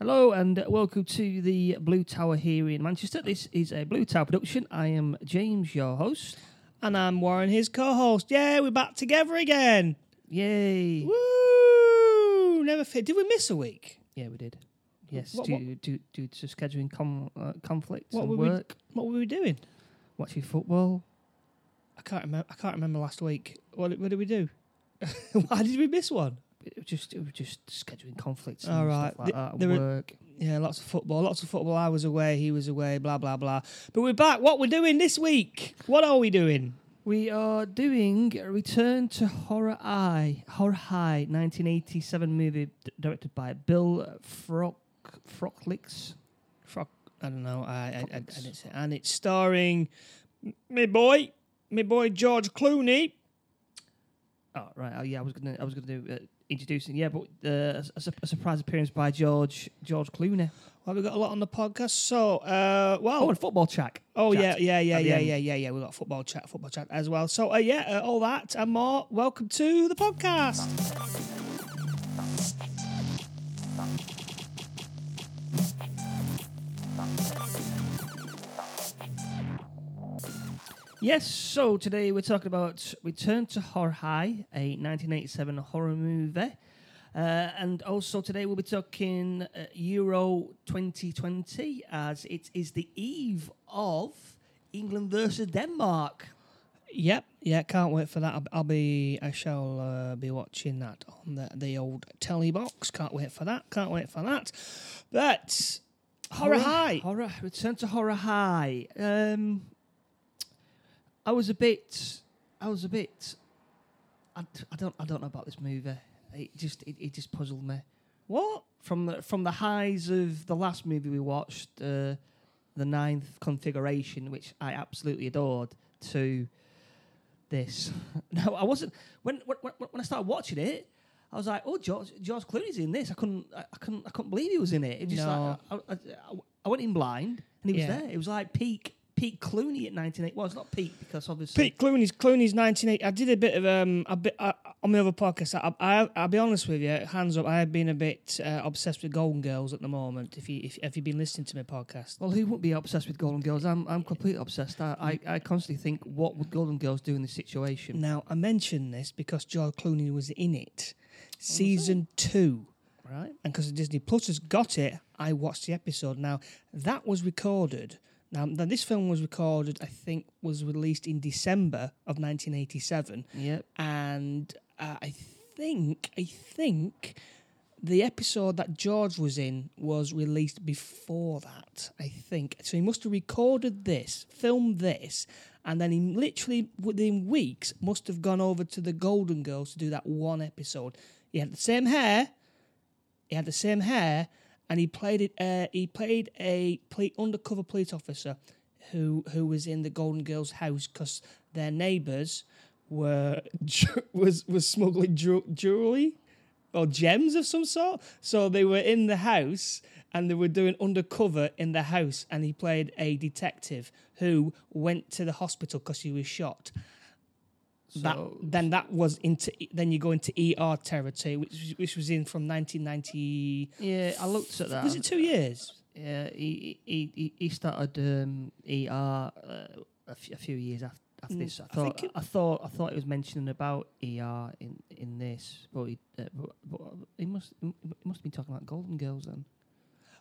[0.00, 3.20] Hello and welcome to the Blue Tower here in Manchester.
[3.20, 4.66] This is a Blue Tower production.
[4.70, 6.38] I am James, your host.
[6.82, 8.30] And I'm Warren, his co-host.
[8.30, 9.96] Yeah, we're back together again.
[10.28, 11.04] Yay!
[11.04, 12.64] Woo!
[12.64, 13.04] Never fit.
[13.04, 14.00] Did we miss a week?
[14.14, 14.56] Yeah, we did.
[15.10, 18.76] Yes, What- due, due, due to scheduling com, uh, conflicts What and were we- work,
[18.94, 19.58] What were we doing?
[20.16, 21.04] watching football.
[21.98, 22.46] I can't remember.
[22.48, 23.58] I can't remember last week.
[23.74, 24.48] What, what did we do?
[25.48, 26.38] Why did we miss one?
[26.64, 29.14] It was just, it was just scheduling conflicts All and right.
[29.14, 30.04] stuff like The- there at were-
[30.38, 31.22] Yeah, lots of football.
[31.22, 31.74] Lots of football.
[31.76, 32.36] I was away.
[32.38, 32.98] He was away.
[32.98, 33.60] Blah blah blah.
[33.92, 34.40] But we're back.
[34.40, 35.74] What we're doing this week?
[35.86, 36.74] What are we doing?
[37.04, 43.54] We are doing a Return to Horror Eye, Horror High, 1987 movie d- directed by
[43.54, 44.76] Bill Frock
[45.26, 46.14] Frocklicks.
[46.66, 46.88] Frock.
[47.22, 47.64] I don't know.
[47.66, 48.42] I, I, I, I Footloose.
[48.42, 48.70] didn't say.
[48.72, 49.88] And it's starring
[50.68, 51.32] me boy,
[51.70, 53.12] me boy George Clooney.
[54.54, 55.18] Oh right, oh, yeah.
[55.20, 56.16] I was gonna, I was gonna do uh,
[56.50, 56.96] introducing.
[56.96, 60.50] Yeah, but uh, a, a surprise appearance by George George Clooney.
[60.84, 61.90] Well, we got a lot on the podcast.
[61.90, 63.98] So, uh, well, Oh, and football chat.
[64.16, 65.70] Oh yeah, chat yeah, yeah, yeah, yeah, yeah, yeah.
[65.70, 67.28] We got football chat, football chat as well.
[67.28, 69.06] So uh, yeah, uh, all that and more.
[69.10, 71.39] Welcome to the podcast.
[81.02, 81.26] Yes.
[81.26, 86.52] So today we're talking about Return to Horror High, a 1987 horror movie.
[87.14, 93.50] Uh, and also today we'll be talking uh, Euro 2020 as it is the eve
[93.66, 94.12] of
[94.74, 96.28] England versus Denmark.
[96.92, 98.34] Yep, yeah, can't wait for that.
[98.34, 102.90] I'll, I'll be, I shall uh, be watching that on the the old telly box.
[102.90, 103.70] Can't wait for that.
[103.70, 104.52] Can't wait for that.
[105.10, 105.80] But
[106.30, 107.00] horror high.
[107.02, 107.30] Horror.
[107.42, 108.86] Return to Horror High.
[108.98, 109.62] Um,
[111.30, 112.22] I was a bit.
[112.60, 113.36] I was a bit.
[114.34, 114.40] I,
[114.72, 114.92] I don't.
[114.98, 115.94] I don't know about this movie.
[116.34, 116.82] It just.
[116.88, 117.76] It, it just puzzled me.
[118.26, 118.64] What?
[118.80, 122.16] From the from the highs of the last movie we watched, uh,
[122.76, 125.68] the ninth configuration, which I absolutely adored,
[126.10, 126.48] to
[127.48, 127.92] this.
[128.32, 128.92] no, I wasn't.
[129.22, 130.88] When when when I started watching it.
[131.32, 134.10] I was like, "Oh, George, George Clooney's in this." I couldn't, I, I couldn't, I
[134.10, 135.00] couldn't believe he was in it.
[135.00, 135.58] It was just No.
[135.70, 136.34] like I, I,
[136.64, 138.10] I went in blind, and he was there.
[138.10, 140.34] It was like peak, peak Clooney at nineteen eight.
[140.34, 143.04] Well, it's not Pete because obviously Pete Clooney's Clooney's 1980.
[143.04, 145.54] I did a bit of um a bit uh, on my other podcast.
[145.54, 147.44] I, I I'll be honest with you, hands up.
[147.46, 150.38] I have been a bit uh, obsessed with Golden Girls at the moment.
[150.38, 152.18] If you if have you been listening to my podcast?
[152.18, 153.64] Well, who wouldn't be obsessed with Golden Girls?
[153.66, 154.80] I'm, I'm completely obsessed.
[154.80, 158.00] I, I, I constantly think, what would Golden Girls do in this situation?
[158.00, 160.94] Now I mention this because George Clooney was in it,
[161.38, 162.66] season two,
[163.10, 163.32] Right?
[163.44, 166.16] and because Disney Plus has got it, I watched the episode.
[166.16, 166.40] Now
[166.72, 167.98] that was recorded.
[168.32, 169.78] Now, now this film was recorded.
[169.82, 173.26] I think was released in December of 1987.
[173.34, 173.64] Yep.
[173.76, 175.14] and uh, I
[175.56, 177.16] think I think
[177.82, 181.90] the episode that George was in was released before that.
[181.98, 182.76] I think so.
[182.76, 185.26] He must have recorded this, filmed this,
[185.64, 189.78] and then he literally within weeks must have gone over to the Golden Girls to
[189.78, 190.96] do that one episode.
[191.32, 192.30] He had the same hair.
[193.28, 194.26] He had the same hair,
[194.70, 195.32] and he played it.
[195.38, 198.36] Uh, he played a ple- undercover police officer
[198.92, 201.20] who who was in the Golden Girls' house because
[201.52, 202.44] their neighbours
[202.88, 203.42] were
[204.12, 206.14] was was smuggling jewelry
[206.72, 208.00] or gems of some sort.
[208.20, 209.82] So they were in the house
[210.12, 215.10] and they were doing undercover in the house, and he played a detective who went
[215.12, 216.70] to the hospital because he was shot.
[217.96, 222.24] That then that was into then you go into ER territory, which which was in
[222.24, 223.70] from 1990.
[223.78, 224.84] Yeah, I looked at that.
[224.84, 225.72] Was it two years?
[225.94, 229.30] Yeah, he he he, started um, ER uh,
[230.08, 231.00] a, f- a few years after.
[231.22, 233.88] After Mm, this, I I thought I, it- thought I thought he was mentioning about
[234.02, 236.80] ER in, in this, but he, uh, but, but
[237.18, 237.74] he must he
[238.04, 239.44] must have been talking about Golden Girls then.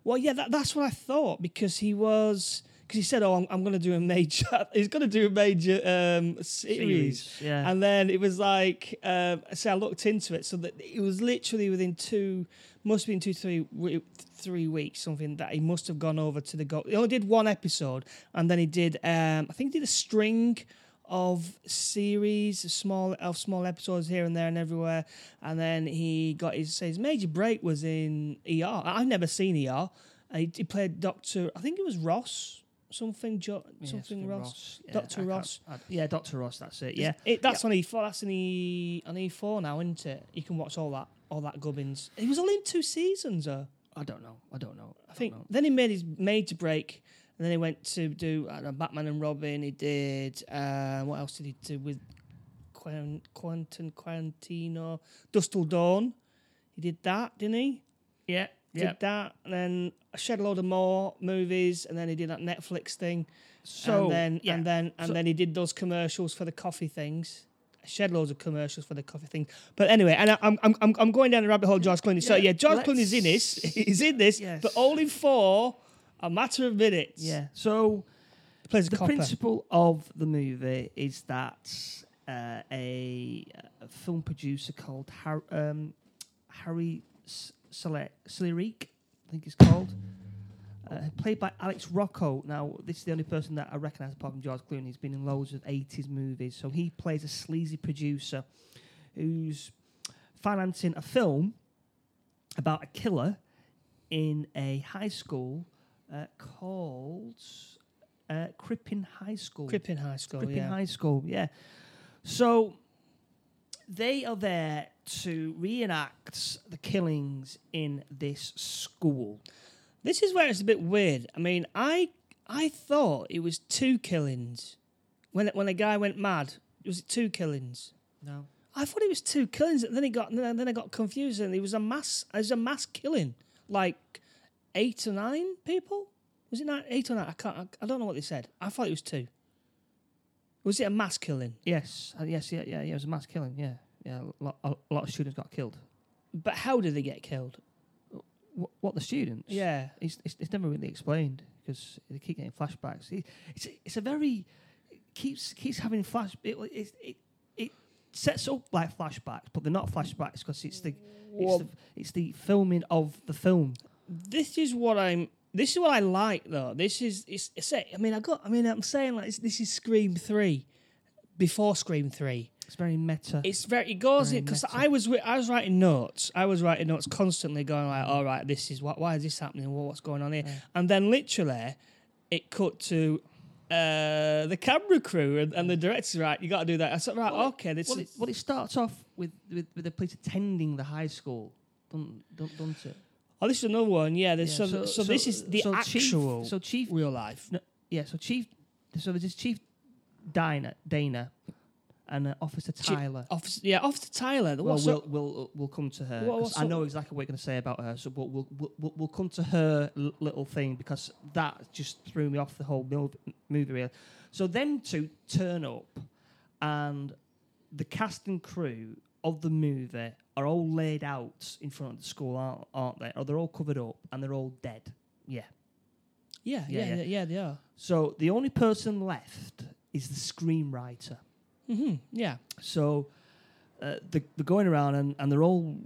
[0.10, 3.48] Well, yeah, that, that's what I thought because he was because he said, "Oh, I'm,
[3.52, 4.66] I'm going to do a major.
[4.74, 7.40] he's going to do a major um, series.
[7.40, 7.70] yeah.
[7.70, 10.48] And then it was like, um, so I looked into it.
[10.48, 12.48] So that it was literally within two,
[12.84, 16.66] must have been two, three, weeks, something that he must have gone over to the
[16.66, 16.82] go.
[16.88, 18.04] He only did one episode,
[18.34, 20.58] and then he did, um, I think, he did a string
[21.10, 25.06] of series, small of small episodes here and there and everywhere.
[25.42, 28.82] And then he got his his major break was in ER.
[28.86, 29.90] I've never seen ER.
[30.34, 31.52] He, he played Doctor.
[31.56, 32.56] I think it was Ross.
[32.92, 34.82] Something, jo- Yeah, something Ross.
[34.88, 35.22] Yeah, Dr.
[35.24, 35.60] Ross.
[35.68, 36.58] I- yeah, Doctor Ross.
[36.58, 36.96] That's it.
[36.96, 38.04] Yeah, It, that's on E4.
[38.04, 40.28] That's on E on E4 now, isn't it?
[40.34, 42.10] You can watch all that all that gubbins.
[42.18, 43.68] He was only in two seasons, though.
[43.96, 44.38] I don't know.
[44.52, 44.96] I don't know.
[45.10, 45.34] I think.
[45.34, 45.46] Don't know.
[45.52, 47.04] Then he made his major break,
[47.40, 49.64] and then he went to do know, Batman and Robin.
[49.64, 50.44] He did.
[50.52, 51.98] Uh, what else did he do with
[52.74, 55.00] Quen- Quentin Quarantino?
[55.32, 56.14] Dusk Till Dawn.
[56.76, 57.82] He did that, didn't he?
[58.28, 59.00] Yeah, did Yep.
[59.00, 62.94] that, and then shed a load of more movies, and then he did that Netflix
[62.96, 63.26] thing.
[63.64, 64.54] So and then yeah.
[64.56, 67.46] and then and So- then he did those commercials for the coffee things.
[67.86, 69.48] Shed loads of commercials for the coffee thing.
[69.78, 71.80] But anyway, and I, I'm I'm I'm going down the rabbit hole.
[71.80, 72.22] George Clooney.
[72.22, 73.54] So Yeah, yeah, George Clooney's in this.
[73.74, 74.62] He's in this, Yes.
[74.62, 75.76] but only for
[76.22, 77.24] a matter of minutes.
[77.24, 77.48] yeah.
[77.54, 78.04] So
[78.90, 79.14] the copper.
[79.16, 81.72] principle of the movie is that
[82.28, 83.46] uh, a,
[83.82, 85.94] a film producer called Har- um,
[86.50, 89.94] Harry S- I think he's called,
[90.90, 92.44] uh, played by Alex Rocco.
[92.48, 94.88] Now, this is the only person that I recognise apart from George Clooney.
[94.88, 96.56] He's been in loads of 80s movies.
[96.56, 98.44] So he plays a sleazy producer
[99.16, 99.72] who's
[100.42, 101.54] financing a film
[102.58, 103.38] about a killer
[104.10, 105.66] in a high school
[106.14, 107.36] uh, called
[108.30, 109.68] uh, Crippen High School.
[109.68, 110.40] Crippen High School.
[110.40, 110.70] Crippen yeah.
[110.70, 111.48] High School, yeah.
[112.24, 112.74] So
[113.88, 114.88] they are there
[115.24, 119.40] to reenact the killings in this school.
[120.04, 121.28] This is where it's a bit weird.
[121.36, 122.10] I mean, I
[122.48, 124.78] I thought it was two killings
[125.32, 126.56] when when a guy went mad.
[126.86, 127.94] Was it two killings?
[128.22, 128.46] No.
[128.76, 129.84] I thought it was two killings.
[129.84, 132.26] and Then it got then I got confused, and it was a mass.
[132.34, 133.36] It was a mass killing,
[133.68, 134.22] like
[134.76, 136.08] eight or nine people.
[136.52, 137.28] Was it nine, eight or nine?
[137.28, 137.58] I can't.
[137.58, 138.48] I, I don't know what they said.
[138.60, 139.28] I thought it was two.
[140.64, 141.56] Was it a mass killing?
[141.64, 142.92] Yes, uh, yes, yeah, yeah, yeah.
[142.92, 143.56] It was a mass killing.
[143.58, 143.74] Yeah,
[144.06, 144.22] yeah.
[144.42, 145.78] A lot, a lot of students got killed.
[146.34, 147.58] But how did they get killed?
[148.54, 149.46] What, what the students?
[149.48, 153.12] Yeah, it's, it's, it's never really explained because they keep getting flashbacks.
[153.12, 153.26] It,
[153.56, 154.46] it's it's a very
[154.90, 156.36] it keeps keeps having flash.
[156.44, 157.18] It, it, it,
[157.56, 157.72] it
[158.12, 160.94] sets up like flashbacks, but they're not flashbacks because it's the
[161.34, 163.76] it's, the it's the filming of the film.
[164.10, 165.30] This is what I'm.
[165.54, 166.74] This is what I like, though.
[166.76, 167.52] This is it's.
[167.56, 168.42] it's I mean, I got.
[168.44, 170.66] I mean, I'm saying like this is Scream three,
[171.38, 172.52] before Scream three.
[172.66, 173.42] It's very meta.
[173.44, 173.92] It's very.
[173.92, 174.64] It goes Very because.
[174.72, 176.32] I was I was writing notes.
[176.36, 179.00] I was writing notes constantly, going like, "All right, this is what.
[179.00, 179.70] Why is this happening?
[179.72, 180.54] What, what's going on here?" Yeah.
[180.76, 181.76] And then literally,
[182.30, 183.22] it cut to
[183.72, 186.42] uh, the camera crew and, and the director's right.
[186.42, 186.92] You got to do that.
[186.94, 187.74] I said, right, Well, okay.
[187.74, 190.84] This well, is, it, well, it starts off with, with, with the police attending the
[190.84, 191.54] high school,
[191.92, 192.96] don't, don't, don't it?
[193.42, 194.16] Oh, this is another one.
[194.16, 194.36] Yeah.
[194.36, 197.50] There's, Yeah, so, so, this is the so Chief- actual so chief, real life.
[197.90, 198.04] yeah.
[198.06, 198.46] So chief,
[198.98, 199.60] so there's this chief
[200.32, 201.32] Dana, Dana,
[202.08, 203.26] and uh, Officer Tyler.
[203.32, 204.56] Officer, yeah, Officer Tyler.
[204.62, 205.08] Well, we'll, up?
[205.08, 206.22] we'll we'll come to her.
[206.24, 207.96] What- I know exactly what you're going to say about her.
[207.98, 212.04] So, but we'll, we'll we'll we'll come to her l- little thing because that just
[212.06, 212.86] threw me off the whole
[213.50, 213.72] movie.
[213.74, 213.90] Really.
[214.32, 216.00] So then to turn up,
[216.62, 217.14] and
[217.72, 222.06] the cast and crew of the movie are all laid out in front of the
[222.06, 223.12] school, aren't, aren't they?
[223.16, 224.82] Or they're all covered up and they're all dead.
[225.28, 225.42] Yeah.
[226.44, 227.04] yeah, yeah, yeah, yeah.
[227.04, 227.58] yeah, they are.
[227.76, 229.64] So the only person left
[229.94, 231.18] is the screenwriter.
[231.68, 232.38] hmm Yeah.
[232.62, 233.08] So
[233.82, 235.78] uh, the, they're going around and, and they're all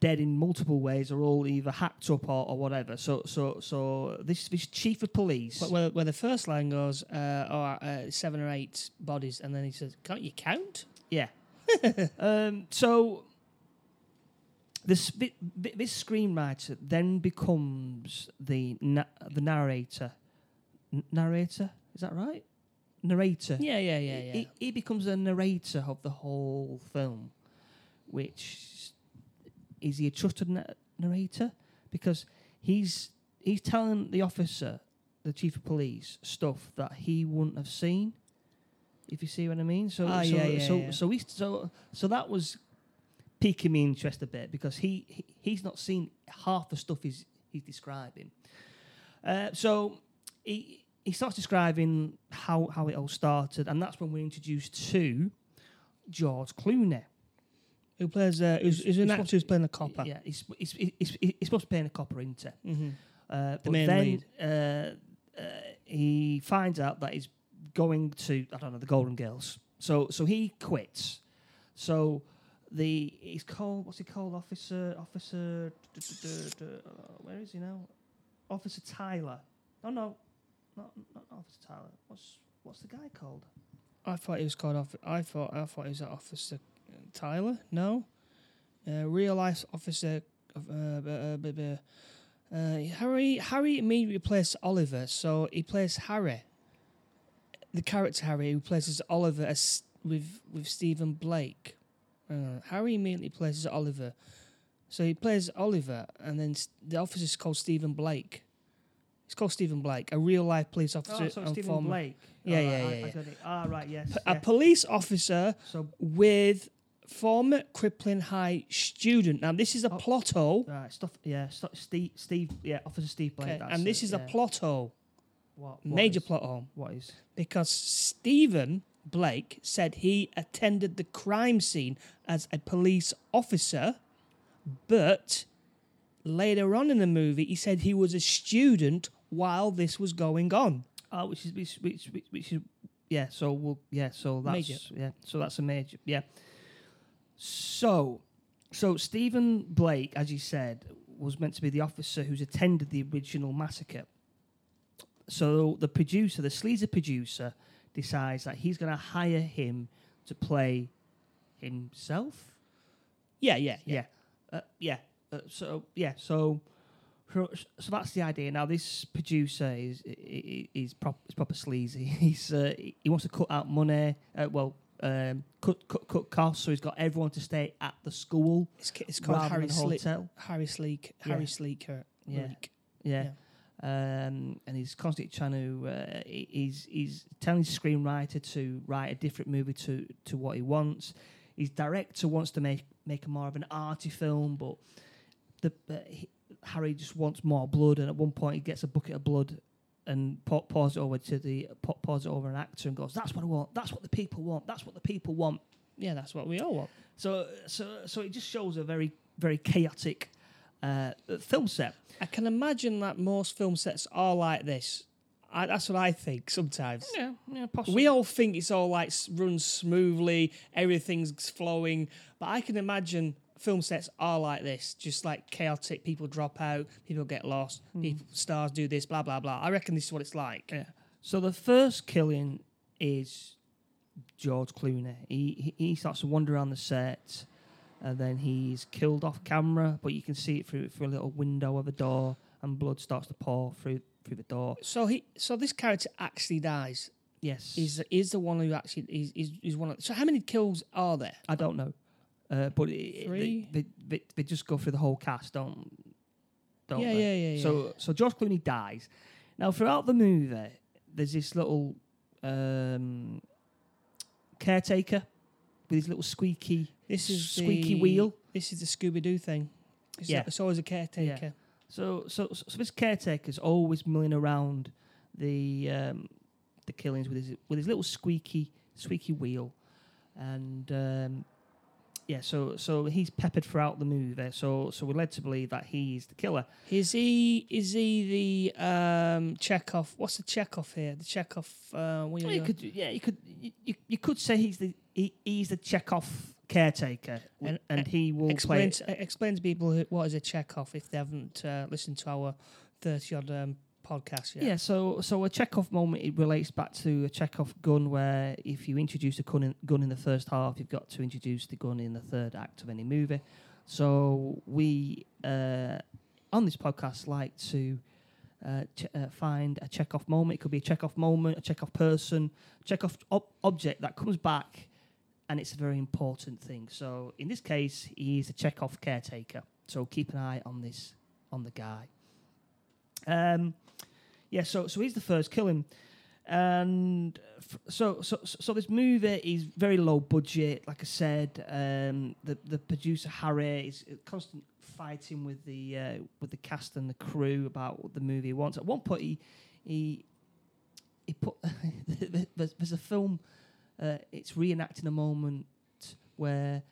[0.00, 1.08] dead in multiple ways.
[1.08, 2.96] They're all either hacked up or, or whatever.
[2.96, 5.60] So so so this this chief of police.
[5.60, 9.54] But where, where the first line goes, uh, or uh, seven or eight bodies, and
[9.54, 11.28] then he says, "Can't you count?" yeah.
[12.18, 13.24] um, so
[14.86, 20.12] this this screenwriter then becomes the na- the narrator.
[20.92, 22.44] N- narrator is that right?
[23.02, 23.58] Narrator.
[23.60, 24.32] Yeah, yeah, yeah, yeah.
[24.32, 27.30] He, he becomes a narrator of the whole film,
[28.06, 28.92] which
[29.80, 30.62] is he a trusted na-
[30.98, 31.52] narrator
[31.90, 32.24] because
[32.60, 33.10] he's
[33.40, 34.80] he's telling the officer,
[35.22, 38.12] the chief of police, stuff that he wouldn't have seen.
[39.08, 40.90] If you see what I mean, so Ah, so yeah, yeah, so yeah.
[40.90, 42.56] so we so so that was
[43.44, 46.10] piquing me interest a bit because he, he he's not seen
[46.44, 48.30] half the stuff he's he's describing.
[49.22, 49.98] Uh, so
[50.42, 55.30] he he starts describing how how it all started, and that's when we're introduced to
[56.08, 57.02] George Clooney.
[57.98, 58.40] who plays?
[58.40, 60.04] Uh, who's, Who's- an actor who's playing a copper?
[60.06, 62.72] Yeah, he's, he's, he's, he's supposed to be playing a copper, isn't he?
[62.72, 62.88] hmm
[63.30, 64.24] Uh, but main then lead.
[64.40, 67.28] Uh, uh, he finds out that he's
[67.74, 69.58] going to I don't know the Golden Girls.
[69.78, 71.20] So so he quits.
[71.74, 72.22] So
[72.70, 76.62] the he's called what's he called officer officer uh,
[77.18, 77.80] where is he now?
[78.50, 79.38] Officer Tyler.
[79.82, 80.16] No no,
[80.76, 81.90] not not Officer Tyler.
[82.08, 83.44] What's what's the guy called?
[84.06, 84.94] I thought he was called off.
[85.02, 86.58] I thought I thought he was Officer
[87.12, 87.58] Tyler.
[87.70, 88.04] No,
[88.88, 90.22] uh, real life Officer.
[90.54, 91.76] of, Uh, uh,
[92.54, 96.44] uh, Harry Harry immediately plays Oliver, so he plays Harry.
[97.72, 98.60] The character Harry, who
[99.08, 101.76] Oliver as with with Stephen Blake.
[102.30, 104.12] Uh, Harry immediately plays as Oliver,
[104.88, 106.54] so he plays Oliver, and then
[106.86, 108.42] the officer's called Stephen Blake.
[109.26, 112.18] He's called Stephen Blake, a real life police officer Oh, so and Stephen former Blake.
[112.44, 113.12] Yeah, Oh, yeah, right, yeah, I, yeah.
[113.12, 113.38] got it.
[113.44, 114.12] Ah, right, yes.
[114.12, 116.68] P- a police officer So with
[117.08, 119.40] former Crippen High student.
[119.40, 119.96] Now, this is a Oh.
[119.96, 120.64] plot hole.
[120.68, 121.10] Right, stuff.
[121.24, 122.10] Yeah, st- Steve.
[122.14, 122.50] Steve.
[122.62, 123.58] Yeah, Officer Steve Blake.
[123.58, 124.18] that's and this it, is yeah.
[124.24, 124.94] a plot hole,
[125.56, 127.10] What, what major is- plot hole, What is?
[127.34, 133.96] because Stephen Blake said he attended the crime scene as a police officer,
[134.88, 135.44] but
[136.24, 140.52] later on in the movie, he said he was a student while this was going
[140.54, 140.84] on.
[141.12, 142.60] Oh, which is which which which, which is
[143.08, 143.28] yeah.
[143.30, 144.10] So we'll yeah.
[144.10, 144.80] So that's Major.
[144.90, 145.10] yeah.
[145.24, 146.22] So that's a major yeah.
[147.36, 148.20] So,
[148.72, 150.84] so Stephen Blake, as you said,
[151.18, 154.04] was meant to be the officer who's attended the original massacre.
[155.28, 157.54] So the producer, the sleazy producer,
[157.94, 159.88] decides that he's going to hire him
[160.26, 160.90] to play
[161.60, 162.52] himself.
[163.40, 164.04] Yeah, yeah, yeah.
[164.52, 164.96] Yeah, uh, yeah.
[165.32, 166.60] Uh, so yeah, so
[167.32, 167.48] so
[167.78, 168.50] so that's the idea.
[168.50, 172.04] Now this producer is is, is, prop, is proper sleazy.
[172.20, 174.16] He's uh, he wants to cut out money.
[174.36, 176.64] Uh, well, um, cut cut cut costs.
[176.64, 179.76] So he's got everyone to stay at the school It's, it's called rather Harry than
[179.76, 180.02] Sleek.
[180.02, 180.30] hotel.
[180.36, 181.14] Harry Sleek.
[181.24, 181.32] Yeah.
[181.32, 182.04] Harry Sleeker.
[182.26, 182.42] Yeah.
[182.48, 182.70] Leak.
[183.02, 183.28] Yeah.
[183.82, 185.88] Um, and he's constantly trying to.
[185.88, 190.62] Uh, he's he's telling his screenwriter to write a different movie to to what he
[190.62, 191.12] wants.
[191.56, 194.76] His director wants to make make a more of an arty film, but
[195.60, 196.28] the uh, he,
[196.62, 197.98] Harry just wants more blood.
[197.98, 199.58] And at one point, he gets a bucket of blood
[200.06, 203.12] and pa- pours it over to the pa- pours it over an actor and goes,
[203.12, 203.74] "That's what I want.
[203.74, 204.66] That's what the people want.
[204.66, 205.60] That's what the people want."
[205.96, 206.90] Yeah, that's what we all want.
[207.16, 210.30] So so so it just shows a very very chaotic
[210.86, 211.94] uh, film set.
[212.20, 215.04] I can imagine that most film sets are like this.
[215.52, 217.06] I, that's what I think sometimes.
[217.16, 217.94] Yeah, yeah, possibly.
[218.02, 222.08] We all think it's all like s- runs smoothly, everything's flowing,
[222.40, 226.02] but I can imagine film sets are like this, just like chaotic.
[226.04, 229.60] People drop out, people get lost, people, stars do this, blah blah blah.
[229.60, 230.70] I reckon this is what it's like.
[230.72, 230.86] Yeah.
[231.22, 232.60] So the first killing
[232.98, 233.54] is
[234.36, 235.14] George Clooney.
[235.28, 237.44] He he, he starts to wander around the set,
[238.04, 241.30] and then he's killed off camera, but you can see it through through a little
[241.30, 244.76] window of a door, and blood starts to pour through through the door.
[244.82, 247.10] So he, so this character actually dies.
[247.40, 250.02] Yes, Is is the one who actually is is, is one of.
[250.02, 251.36] So how many kills are there?
[251.48, 251.92] I don't know,
[252.50, 253.68] uh, but it, Three?
[253.72, 255.90] They, they, they they just go through the whole cast, don't
[256.86, 257.20] don't yeah, they?
[257.20, 257.62] yeah, yeah, yeah.
[257.62, 259.08] So so George Clooney dies.
[259.56, 260.72] Now throughout the movie,
[261.14, 261.94] there's this little
[262.42, 263.40] um,
[264.58, 265.22] caretaker
[265.88, 268.34] with his little squeaky this is squeaky the- wheel.
[268.52, 269.68] This is the Scooby Doo thing.
[270.18, 270.44] It's, Yeah.
[270.46, 271.52] it's always a caretaker.
[271.88, 274.90] So so so, so this caretaker's always milling around
[275.36, 276.28] the um,
[276.86, 279.72] the killings with his with his little squeaky squeaky wheel,
[280.36, 281.44] and um,
[282.26, 284.50] yeah, so so he's peppered throughout the movie.
[284.52, 286.64] So so we're led to believe that he's the killer.
[286.90, 290.14] Is he is he the um Chekhov?
[290.16, 291.14] What's the Chekhov here?
[291.16, 291.68] The Chekhov.
[291.92, 294.94] Uh, Well, you you could yeah you could you, you, you could say he's the
[295.12, 299.06] he, he's the Chekhov caretaker, And- and, he will explain play.
[299.14, 302.30] to, explain to people who, what is a Chekhov if they haven't uh, listened to
[302.30, 302.54] our
[303.00, 304.64] thirty odd um, podcast yet.
[304.64, 308.88] Yeah, so so a Chekhov moment it relates back to a Chekhov gun where if
[308.88, 311.76] you introduce a gun in, gun in the first half, you've got to introduce the
[311.76, 313.40] gun in the third act of any movie.
[313.86, 315.98] So we uh,
[316.52, 317.98] on this podcast like to
[318.66, 320.54] uh, ch- uh, find a Chekhov moment.
[320.58, 322.50] It could be a Chekhov moment, a Chekhov person,
[322.84, 324.88] Chekhov ob- object that comes back,
[325.48, 326.88] and it's a very important thing.
[326.90, 329.62] So in this case, he's a Chekhov caretaker.
[329.86, 331.14] So keep an eye on this
[331.52, 332.08] on the guy.
[333.26, 333.74] Um,
[334.50, 335.84] yeah, so so he's the first killing,
[336.46, 340.84] and f- so so so this movie is very low budget.
[340.86, 344.62] Like I said, um, the the producer Harry is constant
[344.96, 348.76] fighting with the uh, with the cast and the crew about what the movie wants.
[348.76, 349.38] At one point, he
[349.84, 350.24] he
[351.26, 351.54] he put
[352.56, 353.40] there's a film.
[354.00, 355.66] Uh, it's reenacting a moment
[356.36, 356.82] where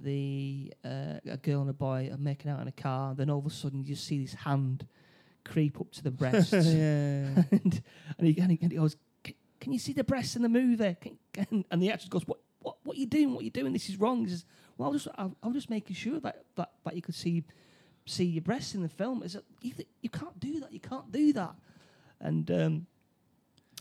[0.00, 3.14] the uh, a girl and a boy are making out in a car.
[3.14, 4.86] Then all of a sudden, you see this hand
[5.44, 7.82] creep up to the breasts, and, and,
[8.20, 8.96] he, and, he, and he goes,
[9.60, 10.96] "Can, you see the breasts in the movie?"
[11.32, 12.38] Can, and the actor goes, "What?
[12.60, 12.76] What?
[12.84, 13.32] What are you doing?
[13.32, 13.72] What are you doing?
[13.72, 14.44] This is wrong." He says,
[14.76, 17.14] "Well, I was just, I, I was just making sure that, that that you could
[17.14, 17.44] see
[18.06, 20.72] see your breasts in the film." Is you, th- you can't do that.
[20.72, 21.54] You can't do that.
[22.20, 22.86] And um,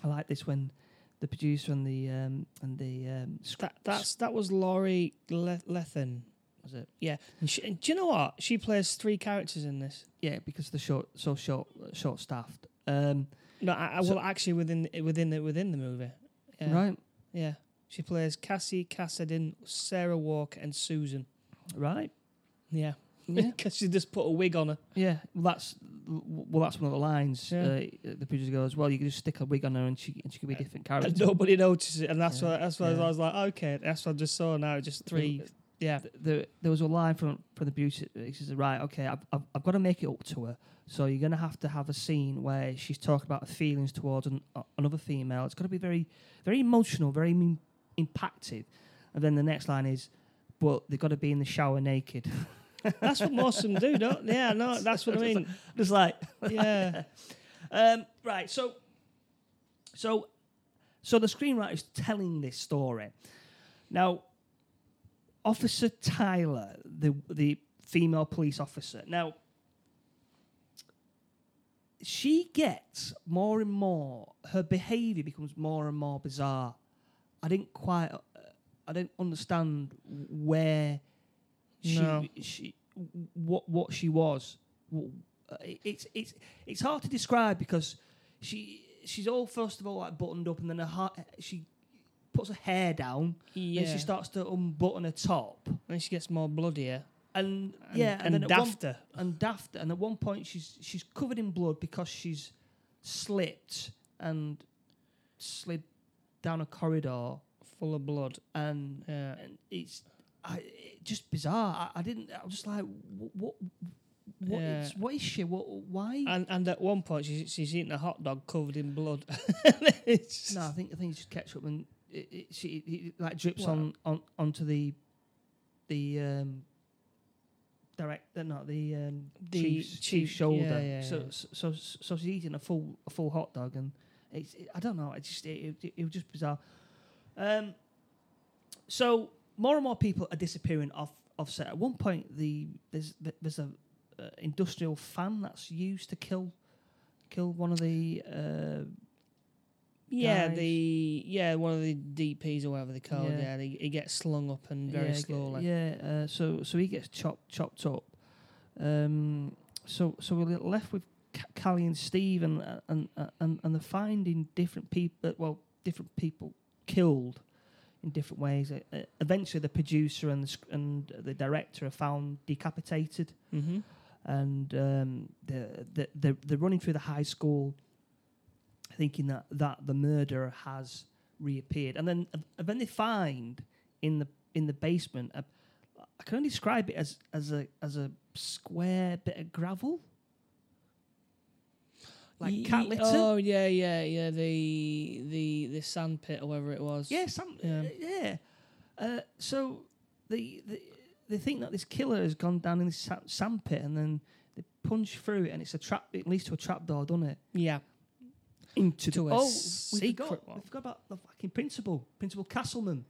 [0.04, 0.72] I like this when
[1.20, 6.22] the producer and the um, and the um, That that's that was Lori Le- Lethin.
[6.64, 6.88] was it?
[7.00, 8.36] Yeah, and, she, and do you know what?
[8.40, 10.06] She plays three characters in this.
[10.22, 12.68] Yeah, because the short so short short staffed.
[12.86, 13.28] Um,
[13.62, 16.12] No, I, I, So- well, actually, within within the within the movie.
[16.62, 16.74] Yeah.
[16.74, 16.98] Right,
[17.34, 17.54] Yeah,
[17.88, 21.26] she plays Cassie Cassidy, Sarah Walker, and Susan.
[21.76, 22.12] right.
[22.72, 22.94] Yeah,
[23.28, 23.42] Yeah.
[23.56, 24.78] because she just put a wig on her.
[24.96, 25.76] Yeah, well, that's
[26.08, 27.52] well, that's one of the lines.
[27.52, 27.64] Yeah.
[27.66, 30.20] Uh, the producer goes, "Well, you can just stick a wig on her, and she
[30.24, 32.50] and she could be a different character." And nobody notices it, and that's Yeah.
[32.52, 33.04] why that's why Yeah.
[33.04, 34.80] I was like, okay, that's what I just saw now.
[34.80, 35.42] Just three
[35.80, 36.00] Yeah.
[36.00, 38.08] th- there, there was a line from from the beauty.
[38.16, 40.58] He says, "Right, okay, I've, I've, I've got to make it up to her.
[40.90, 43.92] So you're going to have to have a scene where she's talking about her feelings
[43.92, 45.44] towards an, uh, another female.
[45.44, 46.08] It's got to be very,
[46.46, 47.60] very emotional, very im-
[47.98, 48.64] impactful.
[49.14, 50.10] And then the next line is,
[50.62, 52.32] but they've got to be in the shower naked.
[53.00, 54.26] That's what most of them do, don't?
[54.26, 55.48] Yeah, no, that's what I mean.
[55.76, 56.16] Just like,
[56.50, 57.04] Yeah.
[57.72, 58.50] um, right.
[58.50, 58.74] So,
[59.96, 60.28] so,
[61.02, 63.10] so the screenwriter's telling this story.
[63.90, 64.24] Now,
[65.46, 69.02] Officer Tyler, the the female police officer.
[69.08, 69.34] Now,
[72.02, 74.34] she gets more and more.
[74.52, 76.76] Her behaviour becomes more and more bizarre.
[77.42, 78.10] I didn't quite.
[78.12, 78.20] Uh,
[78.88, 81.00] I didn't understand where
[81.84, 82.26] she No.
[82.42, 82.74] she
[83.34, 84.58] what what she was.
[84.94, 86.34] Uh, it- It's it's
[86.66, 87.96] it's hard to describe because
[88.42, 91.66] she she's all first of all like buttoned up and then her ha- she
[92.34, 93.82] puts her hair down Yeah.
[93.82, 97.04] and she starts to unbutton her top And she gets more bloodier.
[97.34, 98.96] and, And, yeah and, then at one- dafter.
[99.16, 102.52] and daft and at one point she's she's covered in blood because she's
[103.02, 104.58] slipped and
[105.38, 105.84] slid
[106.42, 107.38] down a corridor
[107.80, 108.40] full of blood.
[108.54, 109.36] and Yeah.
[109.40, 110.04] and it's
[110.48, 110.64] I,
[111.04, 111.92] just bizarre.
[111.96, 112.30] I, I didn't.
[112.32, 113.54] I was just like, what, what,
[114.40, 114.82] what, Yeah.
[114.84, 115.44] is, what is she?
[115.44, 116.24] What, why?
[116.28, 119.26] And and at one point she's, she's eating a hot dog covered in blood.
[120.06, 123.14] It's- no, I think I think it's just ketchup and it, it, she, it, it
[123.20, 124.94] like drips on, on onto the
[125.88, 126.64] the um
[127.98, 130.64] direct, uh, not the um, The chief's, chief- shoulder.
[130.64, 133.92] yeah, yeah, so, so so so she's eating a full a full hot dog and
[134.32, 135.14] it's it, I don't know.
[135.14, 136.60] It just it, it, it was just bizarre.
[137.36, 137.74] Um,
[138.88, 141.68] so more and more people are disappearing off off set.
[141.68, 143.70] At one point, the there's there's a
[144.20, 146.52] uh, industrial fan that's used to kill
[147.30, 148.84] kill one of the uh,
[150.10, 150.58] yeah, guys.
[150.58, 153.32] the yeah one of the DPs or whatever they call it.
[153.40, 153.58] Yeah.
[153.58, 155.66] Yeah, he gets slung up and very yeah, slowly.
[155.66, 158.04] Yeah, uh, so so he gets chopped chopped up.
[158.80, 163.60] Um, so so we're left with Ca- Callie and Steve, and uh, and uh, and
[163.64, 165.34] and they're finding different people.
[165.38, 166.54] Well, different people
[166.86, 167.42] killed
[168.08, 168.72] in different ways.
[168.72, 173.80] Uh, uh, eventually, the producer and the sc- and the director are found decapitated, Mm-hmm.
[174.26, 177.74] and um, the the they're, they're running through the high school,
[178.98, 181.06] thinking that that the murderer has
[181.40, 183.62] reappeared, and then and then they find
[184.02, 185.32] in the in the basement.
[185.36, 185.44] A,
[186.20, 190.00] I can only describe it as as a as a square bit of gravel,
[192.40, 193.02] like cat litter.
[193.06, 194.30] Oh yeah, yeah, yeah.
[194.30, 197.10] The the the sand pit or whatever it was.
[197.12, 197.82] Yeah, some, Yeah.
[198.00, 198.08] yeah.
[198.22, 198.36] yeah.
[198.98, 199.82] Uh, so
[200.28, 200.82] they, they
[201.30, 204.22] they think that this killer has gone down in this sa- sand pit, and then
[204.56, 206.06] they punch through it, and it's a trap.
[206.14, 207.38] It leads to a trap door, doesn't it?
[207.54, 207.80] yeah.
[208.76, 210.56] Into To the, a oh, we secret forgot, one.
[210.58, 213.06] we forgot about the fucking principal, Principal Castleman.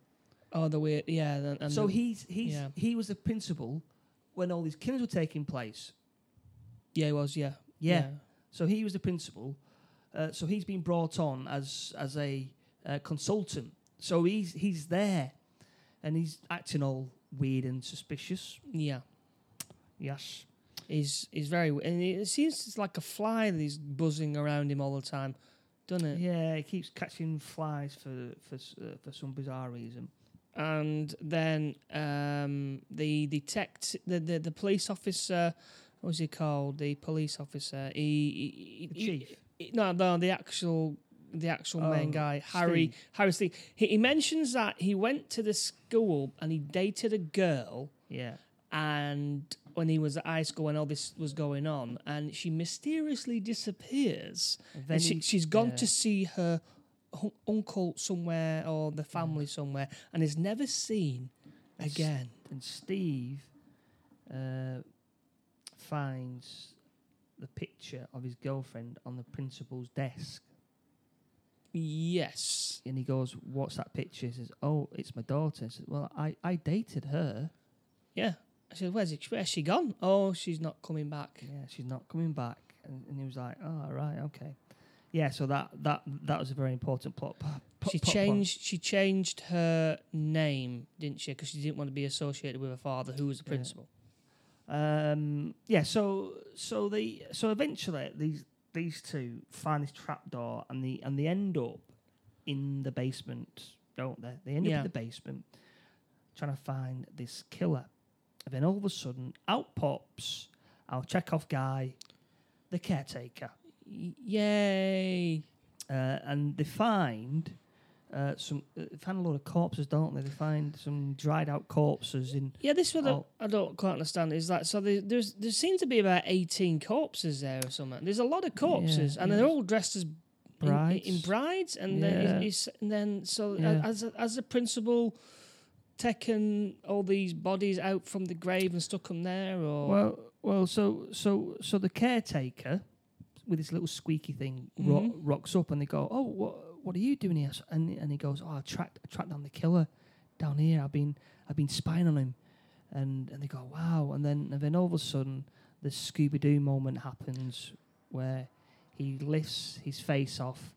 [0.54, 1.04] Oh, the weird.
[1.08, 1.34] Yeah.
[1.36, 2.70] And, and so the- he's he's yeah.
[2.74, 3.84] he was the principal
[4.34, 5.92] when all these killings were taking place.
[6.94, 7.36] Yeah, he was.
[7.36, 7.54] Yeah.
[7.80, 8.08] Yeah.
[8.58, 9.56] So he was the principal.
[10.15, 12.50] Uh, so he's been brought on as as a
[12.88, 13.72] uh, consultant.
[14.00, 15.32] So he's he's there,
[16.02, 18.60] and he's acting all weird and suspicious.
[18.72, 19.02] Yeah.
[20.00, 20.46] Yes.
[20.88, 24.82] He's he's very and it seems it's like a fly that he's buzzing around him
[24.82, 25.36] all the time,
[25.86, 26.20] doesn't it?
[26.20, 30.08] Yeah, he keeps catching flies for for s- uh, for some bizarre reason.
[30.56, 35.54] And then um, the detect the, the the police officer,
[36.02, 36.78] what was he called?
[36.78, 37.92] The police officer.
[37.96, 39.30] He, he, The chief.
[39.60, 40.98] he- no, no, the actual
[41.34, 42.96] the actual main Oh, guy, Harry Steve.
[43.14, 43.56] Harry Steve.
[43.76, 48.36] He, he mentions that he went to the school and he dated a girl Yeah.
[48.72, 52.50] and when he was at high school when all this was going on and she
[52.50, 55.76] mysteriously disappears And and she, he- she's gone yeah.
[55.76, 56.62] to see her
[57.22, 61.30] un- uncle somewhere or the family somewhere and is never seen
[61.78, 63.42] again and Steve
[64.34, 64.82] uh,
[65.78, 66.74] finds
[67.40, 70.42] the picture of his girlfriend on the principal's desk,
[71.74, 75.86] yes and he goes, "What's that picture?" He says, "Oh, it's my daughter." I said,
[75.88, 77.52] "Well, I I dated her."
[78.16, 78.34] yeah
[78.72, 82.08] i said where's, it, where's she gone oh she's not coming back Yeah, she's not
[82.08, 82.58] coming back.
[82.84, 84.56] And, and he was like, "Oh, right, okay."
[85.12, 87.38] Yeah, so that that that was a very important plot.
[87.40, 87.62] plot
[87.92, 92.06] she plot changed she changed her name didn't she because she didn't want to be
[92.06, 93.56] associated with her father who was the Yeah.
[93.56, 93.88] principal
[94.68, 101.02] Um, yeah, so so they so eventually these these two find this trapdoor and the
[101.04, 101.80] and they end up
[102.46, 104.40] in the basement, don't they?
[104.46, 104.76] They end Yeah.
[104.76, 105.46] up in the basement
[106.36, 107.86] trying to find this killer.
[108.46, 110.48] And then all of a sudden, out pops
[110.88, 111.96] our Chekhov guy,
[112.70, 113.50] the caretaker.
[113.86, 115.44] Y- yay
[115.90, 117.58] Uh, and they find
[118.13, 120.22] uh, some uh, they find a lot of corpses, don't they?
[120.22, 122.54] They find some dried out corpses in.
[122.62, 123.26] Yeah, this one Oh.
[123.39, 126.80] I don't quite understand is that so there, there's there seems to be about eighteen
[126.80, 128.04] corpses there or something.
[128.06, 130.06] There's a lot of corpses, Yeah, and they're all dressed as
[130.60, 131.06] Brides.
[131.06, 132.39] in, brides, and then Yeah.
[132.48, 133.82] it's, it's- and then so Yeah.
[133.84, 135.15] as a, as the principal
[135.98, 140.67] taken all these bodies out from the grave and stuck them there, or Well, well,
[140.67, 142.82] so so so the caretaker
[143.48, 145.12] with this little squeaky thing ro- Mhm.
[145.24, 148.17] rocks up, and they go, "Oh, what what are you doing here?" And and he
[148.17, 149.88] goes, "Oh, I tracked I tracked down the killer
[150.39, 150.82] down here.
[150.82, 151.17] I've been
[151.50, 152.36] I've been spying on him."
[152.91, 155.45] And and they go, "Wow!" And then and then all of a sudden,
[155.82, 157.73] the Scooby Doo moment happens
[158.10, 158.47] where
[158.93, 160.73] he lifts his face off,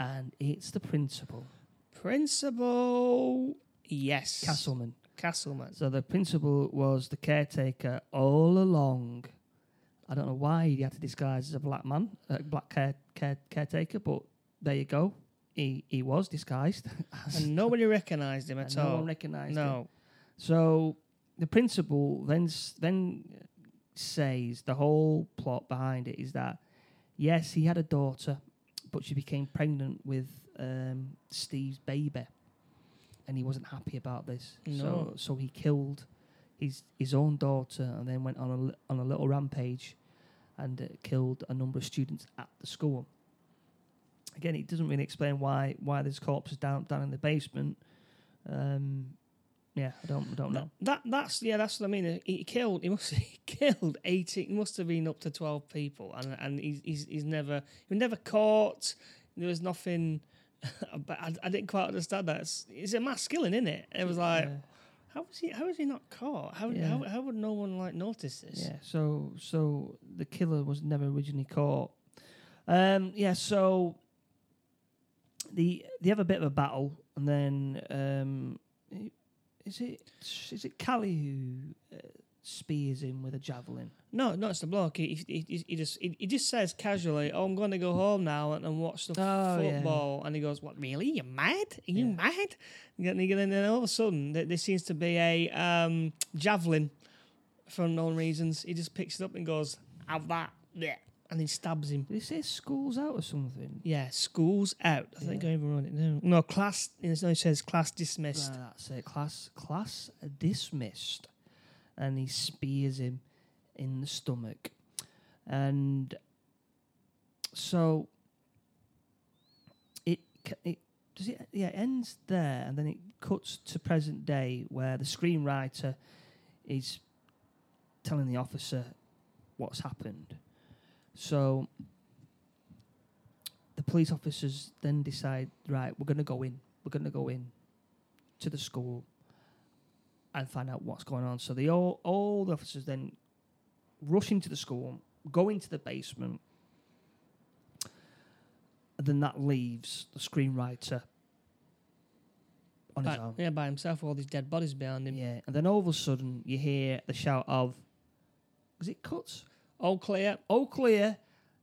[0.00, 1.46] and it's the principal,
[1.94, 4.94] principal, yes, Castleman.
[5.16, 5.72] Castleman.
[5.74, 9.24] So the principal was the caretaker all along.
[10.08, 12.94] I don't know why he had to disguise as a black man, a black care,
[13.14, 14.22] care, caretaker, but
[14.60, 15.14] there you go.
[15.56, 16.86] He he was disguised,
[17.36, 18.96] And nobody recognised him at no all.
[18.98, 19.64] one recognised him.
[19.64, 19.88] no,
[20.36, 20.96] So
[21.38, 23.24] the principal then s- then
[23.94, 26.58] says the whole plot behind it is that
[27.16, 28.38] yes, he had a daughter,
[28.92, 32.26] but she became pregnant with um, Steve's baby,
[33.26, 34.58] and he wasn't happy about this.
[34.66, 34.82] No.
[34.82, 36.04] So so he killed
[36.58, 39.96] his his own daughter and then went on a on a little rampage,
[40.58, 43.06] and uh, killed a number of students at the school.
[44.36, 47.76] Again, it doesn't really explain why why there's corpses down down in the basement.
[48.48, 49.06] Um,
[49.74, 50.70] yeah, I don't I don't know.
[50.80, 52.20] That that's yeah, that's what I mean.
[52.24, 52.82] He killed.
[52.82, 54.48] He must he killed eighteen.
[54.48, 57.94] He must have been up to twelve people, and and he's he's, he's never he
[57.94, 58.94] was never caught.
[59.36, 60.20] There was nothing.
[60.96, 62.40] But I, I didn't quite understand that.
[62.40, 63.86] It's, it's a mass killing, isn't it?
[63.94, 64.56] It was like, Yeah.
[65.14, 65.50] how was he?
[65.50, 66.56] How was he not caught?
[66.56, 66.88] How, Yeah.
[66.88, 68.64] how how would no one like notice this?
[68.64, 71.90] Yeah, so so the killer was never originally caught.
[72.66, 73.96] Um, yeah, so
[75.52, 78.58] the they have a bit of a battle, and then um,
[79.64, 80.00] is it
[80.52, 81.14] is it Callie
[81.90, 82.00] who uh,
[82.42, 83.90] spears him with a javelin?
[84.12, 84.96] No, no, it's the bloke.
[84.96, 87.92] He he, he, he just he, he just says casually, "Oh, I'm going to go
[87.92, 89.72] home now and, and watch the Oh, yeah.
[89.78, 90.78] football." And he goes, "What?
[90.78, 91.10] Really?
[91.10, 91.66] You're mad?
[91.88, 92.12] Are you Yeah.
[92.14, 92.56] mad?"
[92.98, 96.12] And then, and then all of a sudden, there, there seems to be a um,
[96.34, 96.90] javelin
[97.68, 98.62] for unknown reasons.
[98.62, 100.94] He just picks it up and goes, "Have that!" Yeah,
[101.30, 102.02] and he stabs him.
[102.02, 103.80] Did he say school's out or something?
[103.82, 105.08] Yeah, school's out.
[105.20, 106.20] I think I even wrote it down.
[106.22, 106.90] No, class.
[107.02, 108.54] No, it says class dismissed.
[108.54, 109.04] That's it.
[109.04, 111.28] Class class dismissed,
[111.96, 113.20] and he spears him
[113.74, 114.70] in the stomach,
[115.46, 116.14] and
[117.52, 118.08] so
[120.04, 120.20] it
[120.64, 120.78] it
[121.14, 125.04] does it yeah it ends there, and then it cuts to present day where the
[125.04, 125.96] screenwriter
[126.64, 127.00] is
[128.04, 128.84] telling the officer
[129.56, 130.36] what's happened.
[131.16, 131.68] So
[133.76, 136.60] the police officers then decide, right, we're going to go in.
[136.84, 137.50] We're going to go in
[138.40, 139.04] to the school
[140.34, 141.38] and find out what's going on.
[141.38, 143.12] So they all, all the officers then
[144.02, 145.00] rush into the school,
[145.32, 146.40] go into the basement,
[148.98, 151.02] and then that leaves the screenwriter
[152.94, 153.34] on his own.
[153.38, 155.16] yeah, by himself, all these dead bodies behind him.
[155.16, 157.74] Yeah, and then all of a sudden you hear the shout of,
[158.78, 159.44] "Was it cuts?
[159.78, 160.38] All clear.
[160.48, 161.18] All clear."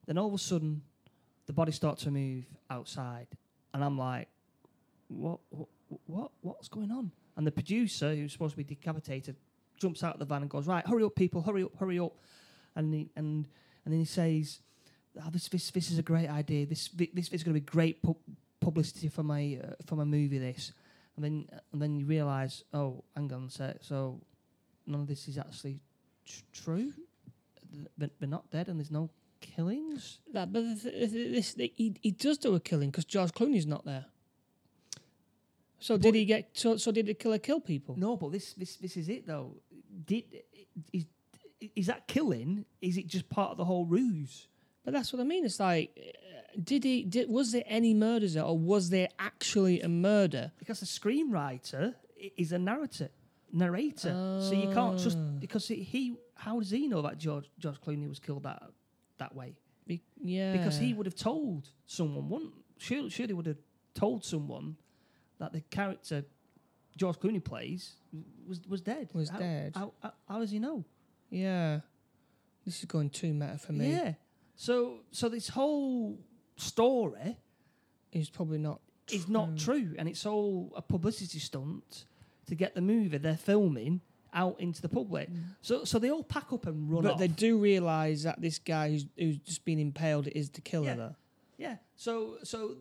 [0.06, 0.82] Then all of a sudden,
[1.45, 3.28] the body starts to move outside,
[3.73, 4.28] and I'm like,
[5.08, 5.39] "What?
[5.49, 5.69] What?
[6.06, 6.32] What?
[6.41, 9.36] What's going on?" And the producer, who's supposed to be decapitated,
[9.78, 11.41] jumps out of the van and goes, "Right, hurry up, people!
[11.41, 11.76] Hurry up!
[11.78, 12.13] Hurry up!"
[12.76, 13.47] And he, and
[13.86, 14.62] and then he says,
[15.21, 16.65] oh, "This this this is a great idea.
[16.65, 18.17] This thi- this is going to be great pu-
[18.60, 20.38] publicity for my uh, for my movie.
[20.38, 20.73] This."
[21.15, 23.78] And then and then you realise, oh, hang on a sec.
[23.82, 24.19] So
[24.88, 25.80] none of this is actually
[26.26, 26.93] tr- true.
[27.97, 29.09] They're, they're not dead, and there's no
[29.41, 30.19] killings.
[30.33, 33.65] That, but the th- th- this, he, he does do a killing because George Clooney's
[33.67, 34.05] not there.
[35.79, 36.49] So did he get?
[36.53, 37.95] So, so did the killer kill people?
[37.97, 39.57] No, but this this this is it though.
[40.05, 40.23] Did
[40.93, 41.05] is
[41.75, 42.65] is that killing?
[42.81, 44.47] Is it just part of the whole ruse?
[44.86, 45.43] But that's what I mean.
[45.45, 47.03] It's like, uh, did he?
[47.03, 50.51] Did was there any murders there, or was there actually a murder?
[50.57, 51.95] Because the screenwriter
[52.38, 53.09] is a narrator,
[53.51, 54.39] narrator.
[54.41, 55.31] So you can't trust Ah.
[55.39, 56.15] because he.
[56.35, 58.63] How does he know that George George Clooney was killed that
[59.17, 59.55] that way?
[59.85, 62.29] Be- yeah, Because he would have told someone.
[62.29, 63.57] Wouldn't surely, surely would have
[63.93, 64.77] told someone
[65.39, 66.23] that the character
[66.95, 67.93] George Clooney plays
[68.47, 69.09] was was dead.
[69.13, 69.73] Was How- dead.
[69.75, 70.83] How, how, how does he know?
[71.29, 71.81] yeah.
[72.65, 73.91] This is going too meta for me.
[73.91, 74.13] Yeah.
[74.55, 76.17] So so this whole
[76.55, 77.37] story
[78.13, 78.79] is probably not.
[79.11, 82.05] is not true, and it's all a publicity stunt
[82.47, 83.99] to get the movie they're filming
[84.33, 85.29] out into the public.
[85.61, 87.19] So so they all pack up and run But off.
[87.19, 90.85] they do realise that this guy who's who's just been impaled is the killer.
[90.85, 90.95] Yeah.
[90.95, 91.15] Though.
[91.57, 91.75] Yeah.
[91.95, 92.75] So so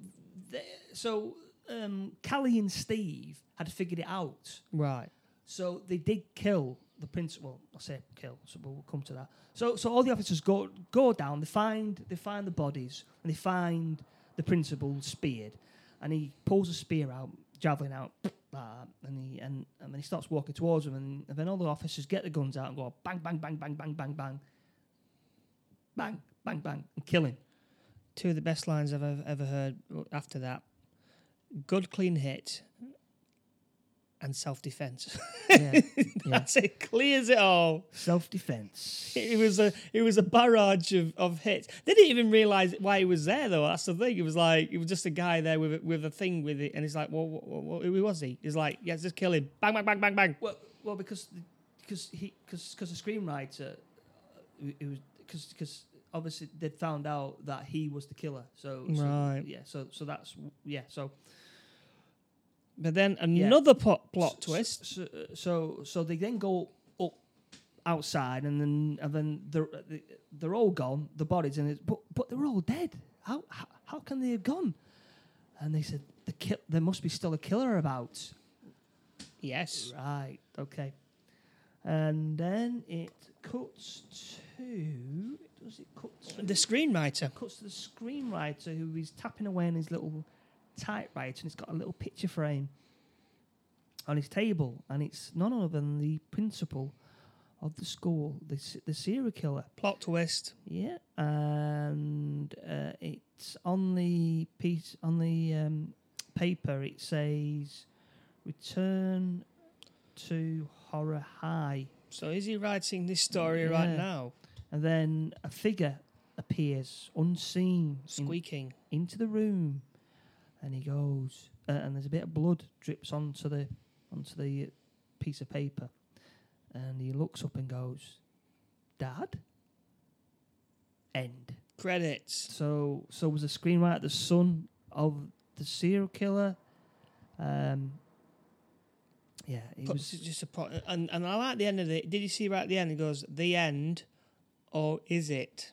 [0.50, 0.62] they,
[0.92, 1.36] so
[1.68, 4.60] um, Callie and Steve had figured it out.
[4.72, 5.08] Right.
[5.46, 7.60] So they did kill the principal.
[7.74, 9.28] I say kill, so we'll come to that.
[9.54, 11.40] So so all the officers go go down.
[11.40, 14.02] They find they find the bodies and they find
[14.36, 15.52] the principal speared,
[16.00, 17.28] and he pulls a spear out,
[17.62, 21.24] javelin out, that, uh, and he and, and then he starts walking towards them, and,
[21.28, 23.74] and then all the officers get the guns out and go bang bang bang bang
[23.74, 24.40] bang bang bang,
[25.96, 27.36] bang bang bang, and kill him.
[28.14, 29.76] Two of the best lines I've ever, ever heard
[30.12, 30.62] after that.
[31.66, 32.62] Good clean hit
[34.22, 35.18] and self defense.
[35.50, 36.04] Yeah, yeah.
[36.24, 36.80] That's it.
[36.80, 37.84] Clears it all.
[37.92, 39.12] Self defense.
[39.14, 41.68] It was a it was a barrage of, of hits.
[41.84, 43.66] They didn't even realize why he was there though.
[43.66, 44.16] That's the thing.
[44.16, 46.60] It was like it was just a guy there with a, with a thing with
[46.60, 48.38] it, and he's like, well, what, what, who was he?
[48.42, 49.50] He's like, yeah, just kill him.
[49.60, 50.36] Bang, bang, bang, bang, bang.
[50.40, 51.28] Well, well, because
[51.82, 57.44] because he because because the screenwriter, uh, it was because because obviously they'd found out
[57.46, 58.44] that he was the killer.
[58.54, 59.42] So, so Right.
[59.46, 59.60] yeah.
[59.64, 60.82] So so that's yeah.
[60.88, 61.10] So
[62.78, 63.46] But then Yeah.
[63.46, 64.84] another plot plot s- twist.
[64.86, 67.14] So, so so they then go up
[67.84, 69.68] outside, and then and then they're
[70.32, 71.08] they're all gone.
[71.16, 72.98] The bodies and it's but but they're all dead.
[73.20, 74.74] How how, how can they have gone?
[75.60, 76.58] And they said the kill.
[76.68, 78.32] There must be still a killer about.
[79.40, 79.92] Yes.
[79.96, 80.38] Right.
[80.58, 80.94] Okay.
[81.84, 84.02] And then it cuts
[84.56, 85.38] to.
[85.62, 86.10] Does it cut?
[86.36, 87.32] To, The screenwriter.
[87.34, 90.24] cuts to the screenwriter who is tapping away on his little
[90.76, 92.68] typewriter, and it's got a little picture frame
[94.08, 96.92] on his table, and it's none other than the principal
[97.60, 99.64] of the school, the the serial killer.
[99.76, 100.54] Plot twist.
[100.66, 105.94] Yeah, and uh, it's on the piece on the um,
[106.34, 106.82] paper.
[106.82, 107.86] It says,
[108.44, 109.44] "Return
[110.16, 114.32] to Horror High," So is he writing this story right now?
[114.72, 115.98] and then a figure
[116.38, 118.72] appears unseen in- Squeaking.
[118.90, 119.82] into the room,
[120.62, 123.66] and he goes, uh, and there's a bit of blood drips onto the
[124.12, 124.70] onto the
[125.18, 125.88] piece of paper,
[126.74, 128.18] and he looks up and goes,
[128.98, 129.38] "Dad."
[131.14, 131.52] End.
[131.78, 132.34] Credits.
[132.54, 136.56] So so was the screenwriter the son of the serial killer?
[137.38, 137.92] Um,
[139.46, 140.10] yeah, he was.
[140.10, 142.08] just a pro- and and I like the end of it.
[142.08, 142.92] Did you see right at the end?
[142.92, 144.04] It goes the end,
[144.70, 145.72] or is it?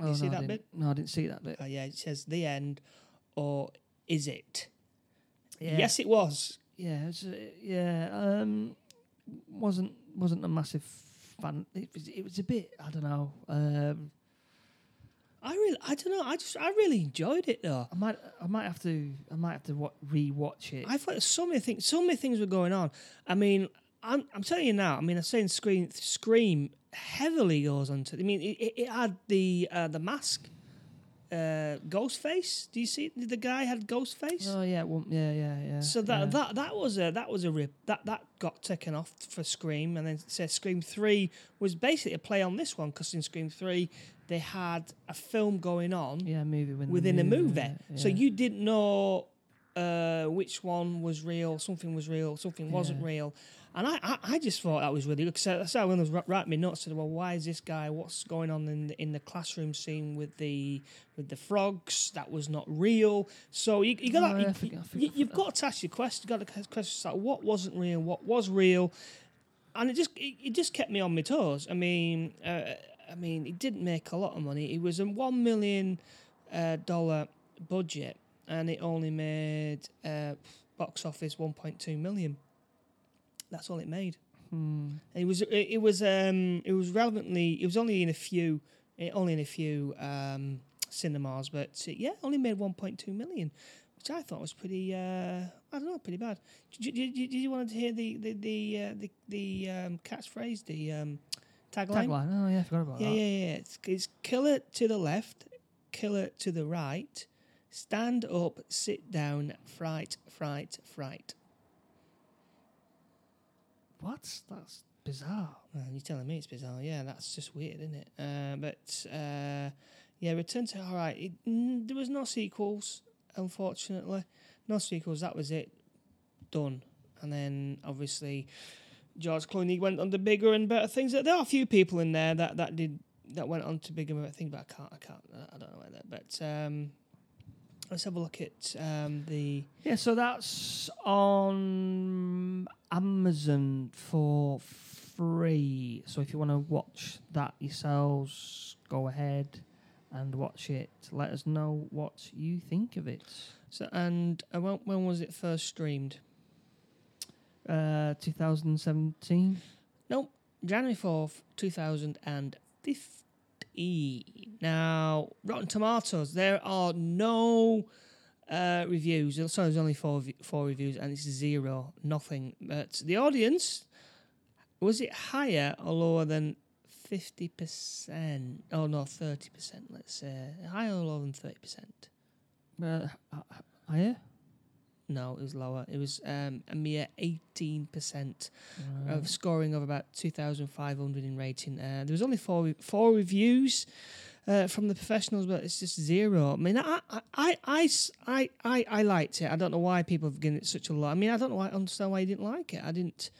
[0.00, 1.56] oh, you see no, that didn't- No, I didn't see that bit.
[1.60, 2.80] Oh yeah, it says the end,
[3.36, 3.70] or
[4.06, 4.68] is it?
[5.60, 5.78] Yeah.
[5.78, 6.58] Yes, it was.
[6.76, 8.08] Yeah, it was, uh, yeah.
[8.12, 8.76] Um,
[9.48, 10.84] wasn't wasn't a massive
[11.40, 11.66] fan.
[11.74, 12.70] It was it was a bit.
[12.84, 13.32] I don't know.
[13.48, 14.10] Um,
[15.42, 16.22] I really, I don't know.
[16.24, 17.86] I just, I really enjoyed it though.
[17.92, 20.86] I might I might have to I might have to wa- re-watch it.
[20.88, 22.90] I thought so many things, so many things were going on.
[23.26, 23.68] I mean,
[24.02, 24.96] I'm, I'm telling you now.
[24.96, 28.16] I mean, I'm saying Scream, Scream heavily goes onto.
[28.18, 30.48] I mean, it, it, it had the uh, the mask,
[31.34, 32.70] uh, Ghostface.
[32.72, 33.10] Do you see?
[33.16, 34.46] The guy had Ghostface.
[34.54, 35.80] oh yeah, well, yeah, yeah, yeah.
[35.80, 36.24] So that yeah.
[36.26, 39.96] that that was a that was a rip that that got taken off for Scream,
[39.96, 43.50] and then said Scream Three was basically a play on this one because in Scream
[43.50, 43.90] Three
[44.28, 48.08] they had a film going on yeah movie within, within the a movie, yeah, so
[48.08, 49.26] you didn't know
[49.76, 53.06] uh, which one was real, something was real, something wasn't Yeah.
[53.06, 53.34] real,
[53.74, 56.02] and I, I I just thought that was really good because that's how when I
[56.02, 56.82] was wri- writing my notes.
[56.82, 57.90] I said, well, why is this guy?
[57.90, 60.80] What's going on in the, in the classroom scene with the
[61.16, 62.12] with the frogs?
[62.14, 63.28] That was not real.
[63.50, 66.28] So you, you got oh, you, you, you've got to ask your question.
[66.28, 68.92] Got to ask questions like what wasn't real, what was real,
[69.74, 71.66] and it just it, it just kept me on my toes.
[71.68, 72.74] I mean, uh,
[73.10, 74.72] I mean, it didn't make a lot of money.
[74.72, 75.98] It was a one million
[76.52, 77.26] uh, dollar
[77.68, 80.34] budget, and it only made uh,
[80.78, 82.36] box office one point two million.
[83.54, 84.16] That's all it made.
[84.50, 84.88] Hmm.
[85.14, 88.60] It was it, it was um it was relevantly it was only in a few
[89.12, 93.52] only in a few um cinemas, but yeah, only made one point two million,
[93.96, 96.40] which I thought was pretty uh I don't know pretty bad.
[96.80, 100.64] Did, did, did you want to hear the the the uh, the, the um, catchphrase
[100.64, 101.18] the um
[101.72, 102.06] tagline?
[102.08, 102.28] Tagline.
[102.44, 103.14] Oh yeah, I forgot about Yeah, that.
[103.14, 103.54] yeah, yeah.
[103.62, 105.46] It's, it's killer to the left,
[105.92, 107.26] killer to the right.
[107.70, 111.34] Stand up, sit down, fright, fright, fright.
[114.04, 114.40] What?
[114.50, 115.56] That's bizarre.
[115.72, 116.82] Well, you're telling me it's bizarre.
[116.82, 118.08] Yeah, that's just weird, isn't it?
[118.18, 119.70] Uh, but uh,
[120.20, 121.16] yeah, Return to all right.
[121.16, 123.00] It, mm, there was no sequels,
[123.36, 124.24] unfortunately.
[124.68, 125.20] No sequels.
[125.20, 125.72] That was it.
[126.50, 126.82] Done.
[127.22, 128.46] And then obviously
[129.16, 131.12] George Clooney went on to bigger and better things.
[131.12, 132.98] There are a few people in there that, that did
[133.30, 134.92] that went on to bigger and better things, but I can't.
[134.92, 135.24] I can't.
[135.34, 136.10] I don't know where that.
[136.10, 136.90] But um,
[137.90, 139.64] let's have a look at um, the.
[139.82, 146.02] Yeah, so that's on Amazon for free.
[146.06, 149.60] So if you want to watch that yourselves, go ahead
[150.12, 150.90] and watch it.
[151.10, 153.32] Let us know what you think of it.
[153.70, 156.18] So, and uh, when, when was it first streamed?
[157.68, 159.60] Uh, 2017.
[160.10, 160.30] Nope,
[160.64, 163.23] January 4th, 2015.
[163.76, 167.86] Now, Rotten Tomatoes, there are no
[168.48, 169.36] uh, reviews.
[169.52, 172.54] So there's only four, four reviews, and it's zero, nothing.
[172.60, 173.84] But the audience,
[174.80, 176.56] was it higher or lower than
[177.10, 178.58] 50%?
[178.72, 179.48] Oh, no, 30%,
[179.90, 180.54] let's say.
[180.70, 181.84] Higher or lower than 30%?
[182.82, 183.40] Uh, h- h-
[183.88, 184.16] higher?
[185.08, 185.84] No, it was lower.
[185.86, 188.50] It was um, a mere 18%
[189.06, 189.14] Right.
[189.14, 191.78] of scoring of about 2,500 in rating.
[191.78, 193.86] Uh, there was only four four reviews
[194.46, 196.52] uh, from the professionals, but it's just zero.
[196.54, 197.00] I mean, I,
[197.34, 197.88] I, I,
[198.26, 199.50] I, I, I, liked it.
[199.50, 201.10] I don't know why people have given it such a lot.
[201.12, 201.56] I mean, I don't know.
[201.56, 202.82] Why, I understand why you didn't like it.
[202.84, 203.30] I didn't.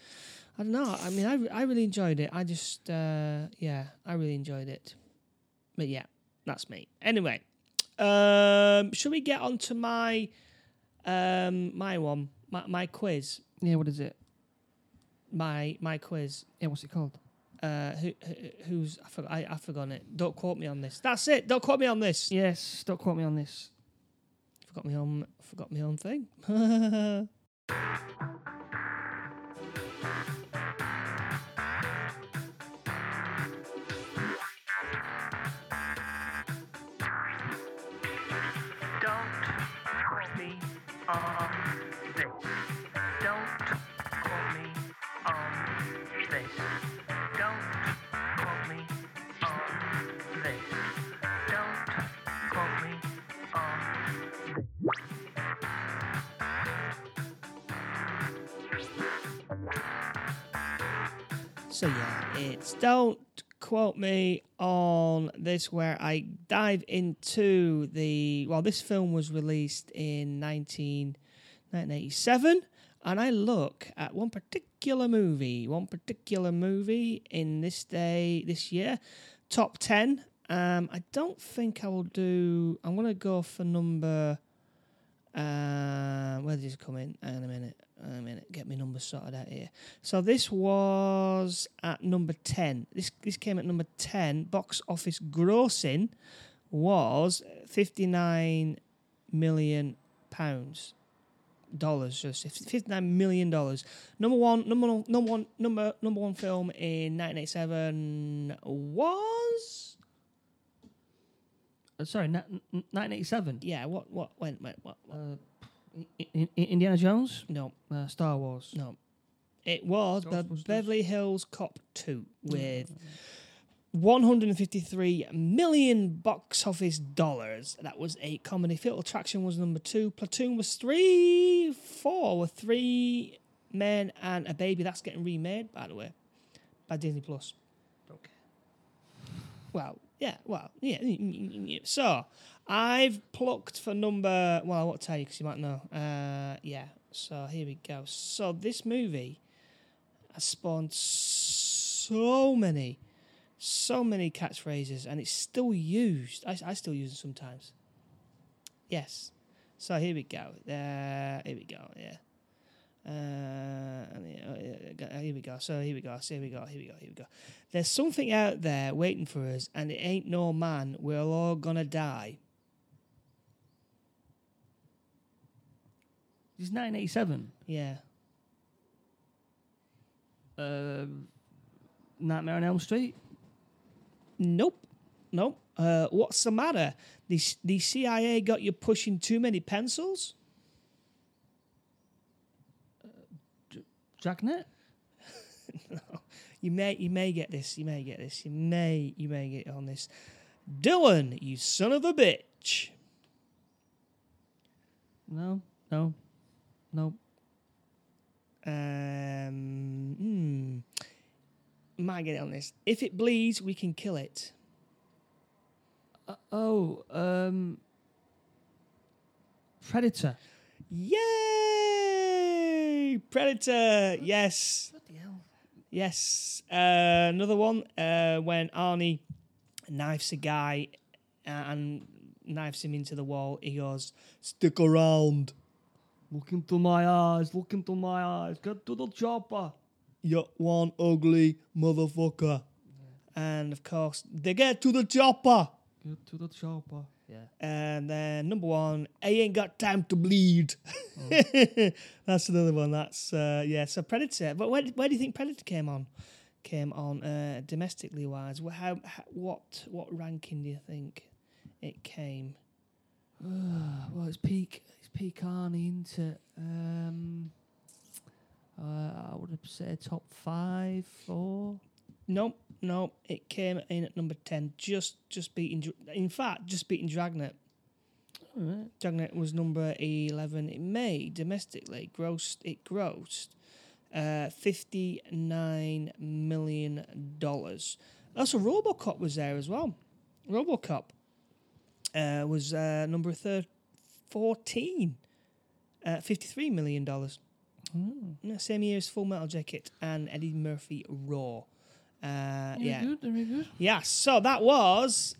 [0.59, 0.97] I don't know.
[1.03, 2.31] I mean, I, I really enjoyed it.
[2.33, 4.95] I just, uh, yeah, I really enjoyed it.
[5.77, 6.05] But yeah,
[6.47, 6.89] that's me.
[7.03, 7.41] Anyway,
[7.99, 10.29] um, should we get on to my,
[11.07, 14.17] um, my one, my, my quiz, yeah, what is it?
[15.33, 16.45] my, my quiz.
[16.61, 17.19] Yeah, what's it called?
[17.65, 20.17] uh, who, who who's I forgot I, I forgot it.
[20.17, 21.01] Don't quote me on this.
[21.01, 21.49] That's it.
[21.49, 22.31] Don't quote me on this.
[22.31, 23.71] Yes, don't quote me on this.
[24.69, 26.27] Forgot me on forgot me on thing.
[61.85, 63.19] so yeah, it's don't
[63.61, 70.41] quote me on this where I dive into the well this film was released in
[70.41, 71.09] 19,
[71.73, 72.63] 1987
[73.05, 78.99] and I look at one particular movie, one particular movie in this day this year,
[79.51, 80.25] top 10.
[80.49, 84.39] Um I don't think I will do I'm going to go for number
[85.35, 87.17] uh, where did this come in?
[87.23, 87.77] Hang on a minute.
[88.01, 88.53] Hang on a minute.
[88.53, 89.71] Get my numbers sorted out here.
[90.03, 92.87] So this was at number ten.
[92.93, 94.45] This this came at number ten.
[94.45, 96.11] Box office grossing
[96.71, 98.79] was fifty nine
[99.33, 99.97] million
[100.31, 100.95] pounds.
[101.77, 103.85] Dollars, just fifty nine million dollars.
[104.21, 109.94] Number one, number number one, number number one film in nineteen eighty seven was
[111.99, 113.61] Uh, sorry, na- n- 1987.
[113.63, 113.85] yeah.
[113.87, 114.97] What what went went what?
[115.07, 115.17] what?
[115.17, 118.73] Uh, Indiana Jones, No, uh, Star Wars.
[118.77, 118.97] No.
[119.65, 120.67] It was Be- Ghostbusters.
[120.67, 122.93] Beverly Hills Cop 2 with
[123.93, 127.77] 153 million box office dollars.
[127.81, 128.75] That was a comedy.
[128.77, 130.11] Fatal Attraction was number two.
[130.11, 131.73] Platoon was three.
[131.73, 133.39] Four were three
[133.73, 134.83] men and a baby.
[134.83, 136.13] That's getting remade, by the way,
[136.89, 137.53] by Disney Plus.
[138.11, 138.31] Okay.
[139.73, 141.79] Well, yeah, well, yeah.
[141.85, 142.25] So,
[142.67, 144.63] I've plucked for number.
[144.65, 145.83] Well, I won't tell you because you might know.
[145.93, 146.87] Uh, yeah.
[147.13, 148.03] So here we go.
[148.07, 149.43] So this movie
[150.33, 152.99] has spawned so many,
[153.59, 156.45] so many catchphrases, and it's still used.
[156.47, 157.73] I, I still use it sometimes.
[158.89, 159.31] Yes.
[159.77, 160.55] So here we go.
[160.67, 161.91] Uh, here we go.
[161.99, 162.17] Yeah.
[163.07, 165.57] Uh, uh, uh, here we go.
[165.59, 166.17] So here we go.
[166.21, 166.65] So here we go.
[166.65, 166.95] Here we go.
[166.99, 167.27] Here we go.
[167.71, 170.97] There's something out there waiting for us, and it ain't no man.
[170.99, 172.39] We're all gonna die.
[176.57, 177.53] This is 1987.
[177.67, 177.97] Yeah.
[180.57, 181.07] Uh,
[182.21, 183.17] Nightmare on Elm Street.
[184.39, 184.79] Nope.
[185.33, 185.59] Nope.
[185.77, 186.95] Uh, what's the matter?
[187.29, 190.35] The the CIA got you pushing too many pencils?
[194.25, 194.67] Dragnet.
[196.65, 197.77] You may you may get this.
[197.77, 198.43] You may get this.
[198.47, 200.09] You may you may get on this.
[200.81, 202.89] Dillon, you son of a bitch.
[205.29, 205.61] No,
[205.91, 206.15] no,
[206.91, 207.13] no.
[208.65, 212.03] Um, hmm.
[212.03, 212.73] Might get it on this.
[212.87, 214.53] If it bleeds, we can kill it.
[216.27, 217.77] Uh, oh, um,
[219.87, 220.39] Predator.
[220.97, 221.19] Yay!
[223.29, 224.17] Predator.
[224.23, 224.93] Yes.
[225.91, 226.63] Yes.
[226.71, 229.19] Uh, another one uh, when Arnie
[229.91, 230.89] knifes a guy
[231.47, 232.07] uh, and
[232.47, 233.59] knifes him into the wall.
[233.61, 235.53] He goes, "Stick around,
[236.31, 237.55] Look into my eyes.
[237.55, 238.59] Look into my eyes.
[238.63, 239.73] Get to the chopper.
[240.23, 242.63] you one ugly motherfucker."
[243.35, 245.69] And of course, they get to the chopper.
[246.07, 247.07] Get to the chopper.
[247.29, 247.45] Yeah.
[247.61, 250.75] And then number one, I ain't got time to bleed.
[252.27, 252.91] That's another one.
[252.91, 253.87] That's uh, yeah.
[253.87, 254.55] So Predator.
[254.55, 256.07] But where, where do you think Predator came on?
[256.63, 258.61] Came on uh, domestically wise.
[258.61, 261.29] How, how what what ranking do you think
[261.81, 262.55] it came?
[263.41, 264.83] well, it's peak.
[264.99, 266.37] It's peak Arnie into.
[266.59, 267.51] Um,
[268.81, 271.79] uh, I would have said top five, four.
[272.27, 273.15] Nope, nope.
[273.29, 275.93] It came in at number ten, just just beating.
[276.13, 277.55] In fact, just beating Dragnet.
[278.57, 278.99] Alright.
[279.01, 280.69] Dragnet was number eleven.
[280.69, 282.59] It made domestically grossed.
[282.65, 283.49] It grossed
[284.15, 287.05] uh, fifty nine million
[287.39, 287.99] dollars.
[288.37, 289.95] Also, RoboCop was there as well.
[290.51, 291.05] RoboCop
[292.15, 293.65] uh, was uh, number thir-
[294.31, 295.17] fourteen.
[296.07, 297.39] Uh, Fifty-three million dollars.
[298.43, 301.63] Yeah, Same year as Full Metal Jacket and Eddie Murphy Raw.
[302.25, 303.21] Uh, yeah, good.
[303.21, 303.69] Very good.
[303.77, 305.37] yeah, so that was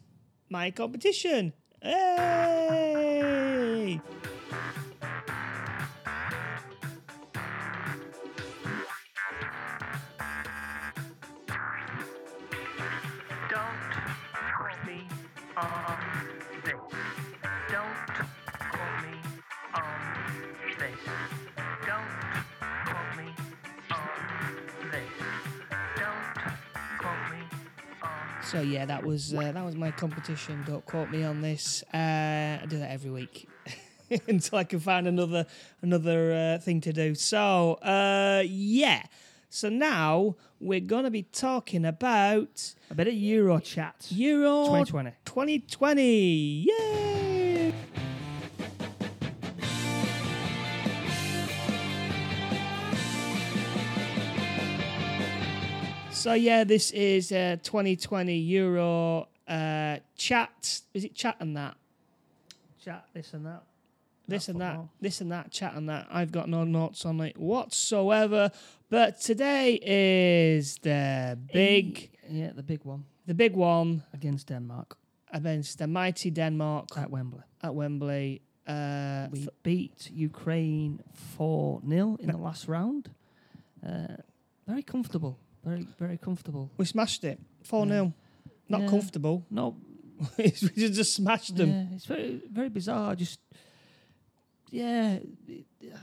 [0.51, 1.55] my competition.
[1.81, 3.15] Hey!
[28.55, 30.63] So yeah, that was uh, that was my competition.
[30.65, 31.83] Don't quote me on this.
[31.93, 31.97] Uh,
[32.63, 33.49] I do that every week
[34.29, 35.47] until I can find another
[35.83, 37.17] another uh, thing to do.
[37.17, 39.03] So uh, yeah.
[39.49, 44.07] So now we're gonna be talking about A bit of Euro chat.
[44.11, 45.11] Euro 2020.
[45.25, 46.03] 2020.
[46.69, 47.14] Yay!
[56.25, 60.81] So yeah, this is uh, 2020 Euro uh, chat.
[60.95, 61.77] Is it chat and that?
[62.83, 63.63] Chat this and that.
[64.27, 66.07] This and that, this and that, chat and that.
[66.11, 68.51] I've got no notes on it whatsoever.
[68.89, 74.97] But today is the big, Yeah, the big one the big one against Denmark
[75.31, 77.43] against the mighty Denmark at Wembley.
[77.63, 78.41] at Wembley.
[78.67, 81.01] Uh, We beat Ukraine
[81.37, 83.11] 4 0 in the last round.
[83.87, 84.17] Uh,
[84.67, 85.39] very comfortable.
[85.65, 86.71] Very, very comfortable.
[86.77, 88.13] we smashed it 4 0.
[88.69, 88.89] Not Yeah.
[88.89, 89.45] comfortable.
[89.51, 89.77] No,
[90.39, 91.69] we just smashed them.
[91.71, 93.17] yeah, it's very, very bizarre.
[93.17, 93.41] Just,
[94.71, 95.19] yeah,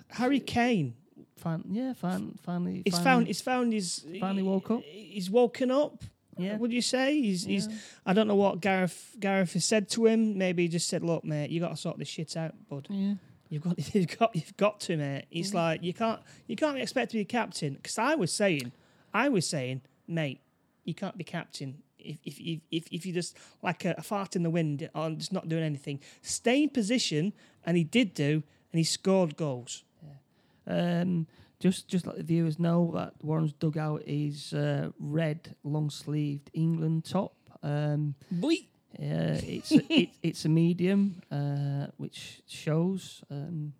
[0.10, 0.96] Harry Kane.
[1.38, 2.82] fin- yeah, fin- finally.
[2.86, 3.28] He's finally, found.
[3.28, 4.06] He's found his.
[4.20, 4.82] finally woke up.
[4.84, 6.04] He's woken up.
[6.38, 6.58] Yeah.
[6.58, 7.44] Would you say he's?
[7.46, 7.68] He's.
[7.68, 7.76] Yeah.
[8.06, 10.38] I don't know what Gareth Gareth has said to him.
[10.38, 12.88] Maybe he just said, "Look, mate, you got to sort this shit out, bud.
[12.90, 13.16] Yeah.
[13.50, 15.26] You've got, you've got, you've got to, mate.
[15.32, 17.74] It's like you can't, you can't expect to be a captain.
[17.74, 18.72] Because I was saying,
[19.14, 20.42] I was saying, mate,
[20.84, 22.40] you can't be captain if if
[22.72, 25.64] if if, you're just like a, a fart in the wind or just not doing
[25.64, 26.00] anything.
[26.22, 27.34] Stay in position,
[27.66, 29.84] and he did do, and he scored goals.
[30.68, 31.28] Um,
[31.60, 37.36] just, just let the viewers know that Warren's dugout is uh, red, long-sleeved England top.
[37.62, 38.56] Um, Boy.
[39.00, 43.24] Uh, it's a, it, it's a medium, uh, which shows.
[43.30, 43.74] Um,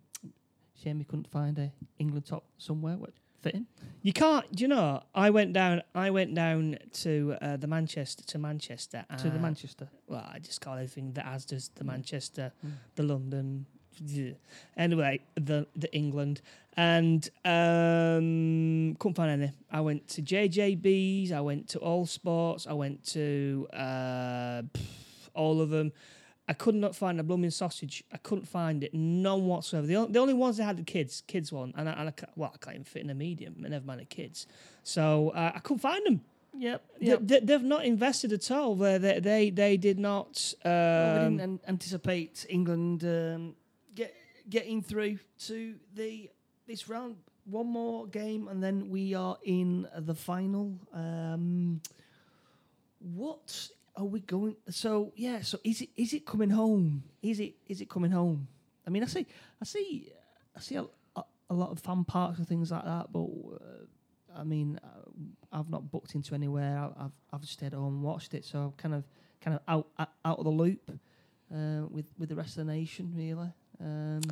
[0.80, 3.10] shame we couldn't find a England top somewhere what
[3.42, 3.66] fitting.
[4.02, 4.50] You can't.
[4.54, 5.02] Do you know?
[5.14, 5.82] I went down.
[5.94, 9.88] I went down to uh, the Manchester to Manchester to the uh, Manchester.
[10.08, 11.88] Well, I just call everything the Asda's, the Mm.
[11.88, 12.70] Manchester, Mm.
[12.96, 13.66] the London.
[14.04, 14.32] yeah.
[14.76, 16.40] Anyway, the the England
[16.76, 19.52] and um, couldn't find any.
[19.70, 21.30] I went to JJB's.
[21.32, 22.66] I went to All Sports.
[22.66, 24.62] I went to uh,
[25.34, 25.92] all of them.
[26.48, 28.02] I could not find a blooming sausage.
[28.12, 28.92] I couldn't find it.
[28.92, 29.86] None whatsoever.
[29.86, 32.12] The, only, the only ones that had the kids, kids one, and I, and I
[32.36, 34.46] well, I can't even fit in a medium, and never mind the kids.
[34.82, 36.20] So uh, I couldn't find them.
[36.58, 36.82] Yep.
[37.00, 37.20] They- yep.
[37.22, 38.74] They, they've not invested at all.
[38.74, 40.52] They they they, they did not.
[40.64, 43.54] Well, we Um, didn't an- anticipate England um,
[43.94, 44.12] get
[44.50, 46.28] getting through to the
[46.66, 47.16] this round.
[47.44, 50.74] One more game, and then we are in the final.
[50.92, 51.80] Um,
[53.00, 54.56] what are we going?
[54.70, 55.42] So yeah.
[55.42, 57.04] So is it is it coming home?
[57.22, 58.48] Is it is it coming home?
[58.86, 59.26] I mean, I see
[59.60, 60.08] I see
[60.56, 60.86] I see a,
[61.16, 63.22] a, a lot of fan parks and things like that, but.
[63.24, 63.84] Uh,
[64.34, 66.78] I mean, uh, I've not booked into anywhere.
[66.78, 69.04] I- I've I've stayed at home and watched it, so I'm kind of
[69.42, 70.90] kind of out out, out of the loop
[71.54, 73.52] uh, with with the rest of the nation, really.
[73.78, 74.22] Um,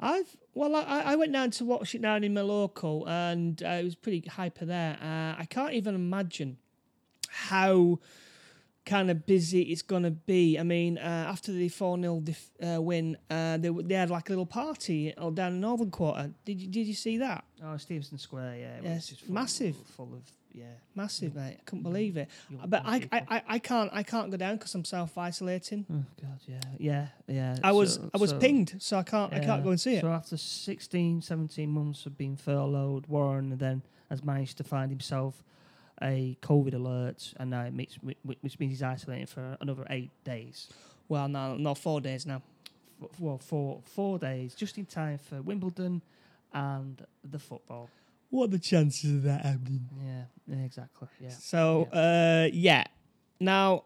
[0.00, 3.68] I've well, I, I went down to watch it down in my local, and uh,
[3.68, 4.96] it was pretty hyper there.
[5.02, 6.56] Uh, I can't even imagine
[7.28, 7.98] how
[8.84, 10.58] kind of busy it's gonna be.
[10.58, 14.28] I mean, uh, after the four 0 dif- uh, win, uh, they they had like
[14.28, 16.30] a little party down in Northern Quarter.
[16.44, 17.44] Did you did you see that?
[17.64, 19.76] oh, Stevenson Square, yeah, it Yes, was full, massive.
[19.96, 20.22] full of
[20.54, 20.64] yeah.
[20.94, 21.56] Massive, mate.
[21.60, 22.28] I couldn't believe it.
[22.50, 23.20] You want But I, I.
[23.36, 25.86] I, I can't I can't go down because I'm self isolating.
[25.90, 27.56] Oh god, yeah, yeah, yeah.
[27.64, 29.94] I was So- I was so- pinged, so I can't I can't go and see
[29.94, 30.00] it.
[30.02, 35.42] So after 16, 17 months of being furloughed, Warren then has managed to find himself
[36.02, 37.96] a COVID alert, and now it makes,
[38.42, 40.68] which means he's isolating for another eight days.
[41.08, 42.42] Well, no, not four days now.
[43.02, 46.02] F- Well, for four days, just in time for Wimbledon
[46.52, 47.88] and the football.
[48.30, 49.88] What are the chances of that happening?
[50.04, 51.08] Yeah, yeah exactly.
[51.20, 51.30] Yeah.
[51.30, 52.84] So uh, yeah.
[53.40, 53.84] Now,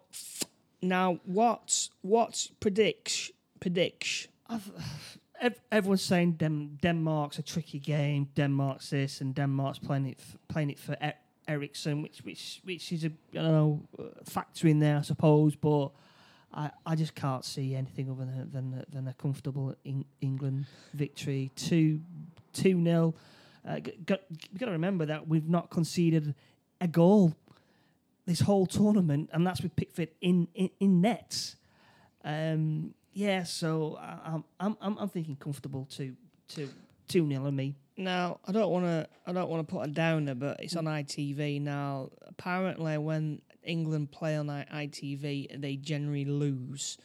[0.82, 4.28] now what what predicts predicts?
[5.70, 8.28] Everyone's saying Dem- Denmark's a tricky game.
[8.34, 12.92] Denmark's this, and Denmark's playing it f- playing it for e- Eriksen, which which which
[12.92, 15.54] is a I don't know uh, factor in there, I suppose.
[15.56, 15.90] But
[16.52, 19.74] I, I just can't see anything other than than, than a comfortable
[20.20, 21.50] England victory.
[21.56, 22.00] Two
[22.52, 23.14] two nil.
[23.66, 24.20] Uh, g- got,
[24.56, 26.34] got to remember that we've not conceded
[26.80, 27.34] a goal
[28.24, 31.56] this whole tournament, and that's with Pickford in in, in nets.
[32.24, 36.14] Um, yeah, so I, I'm I'm I'm I'm thinking comfortable to
[36.48, 36.68] to
[37.08, 37.76] two nil on me.
[37.96, 39.08] Now, I don't want to.
[39.26, 42.10] I don't want to put a downer, but it's on ITV now.
[42.26, 46.98] Apparently, when England play on ITV, they generally lose.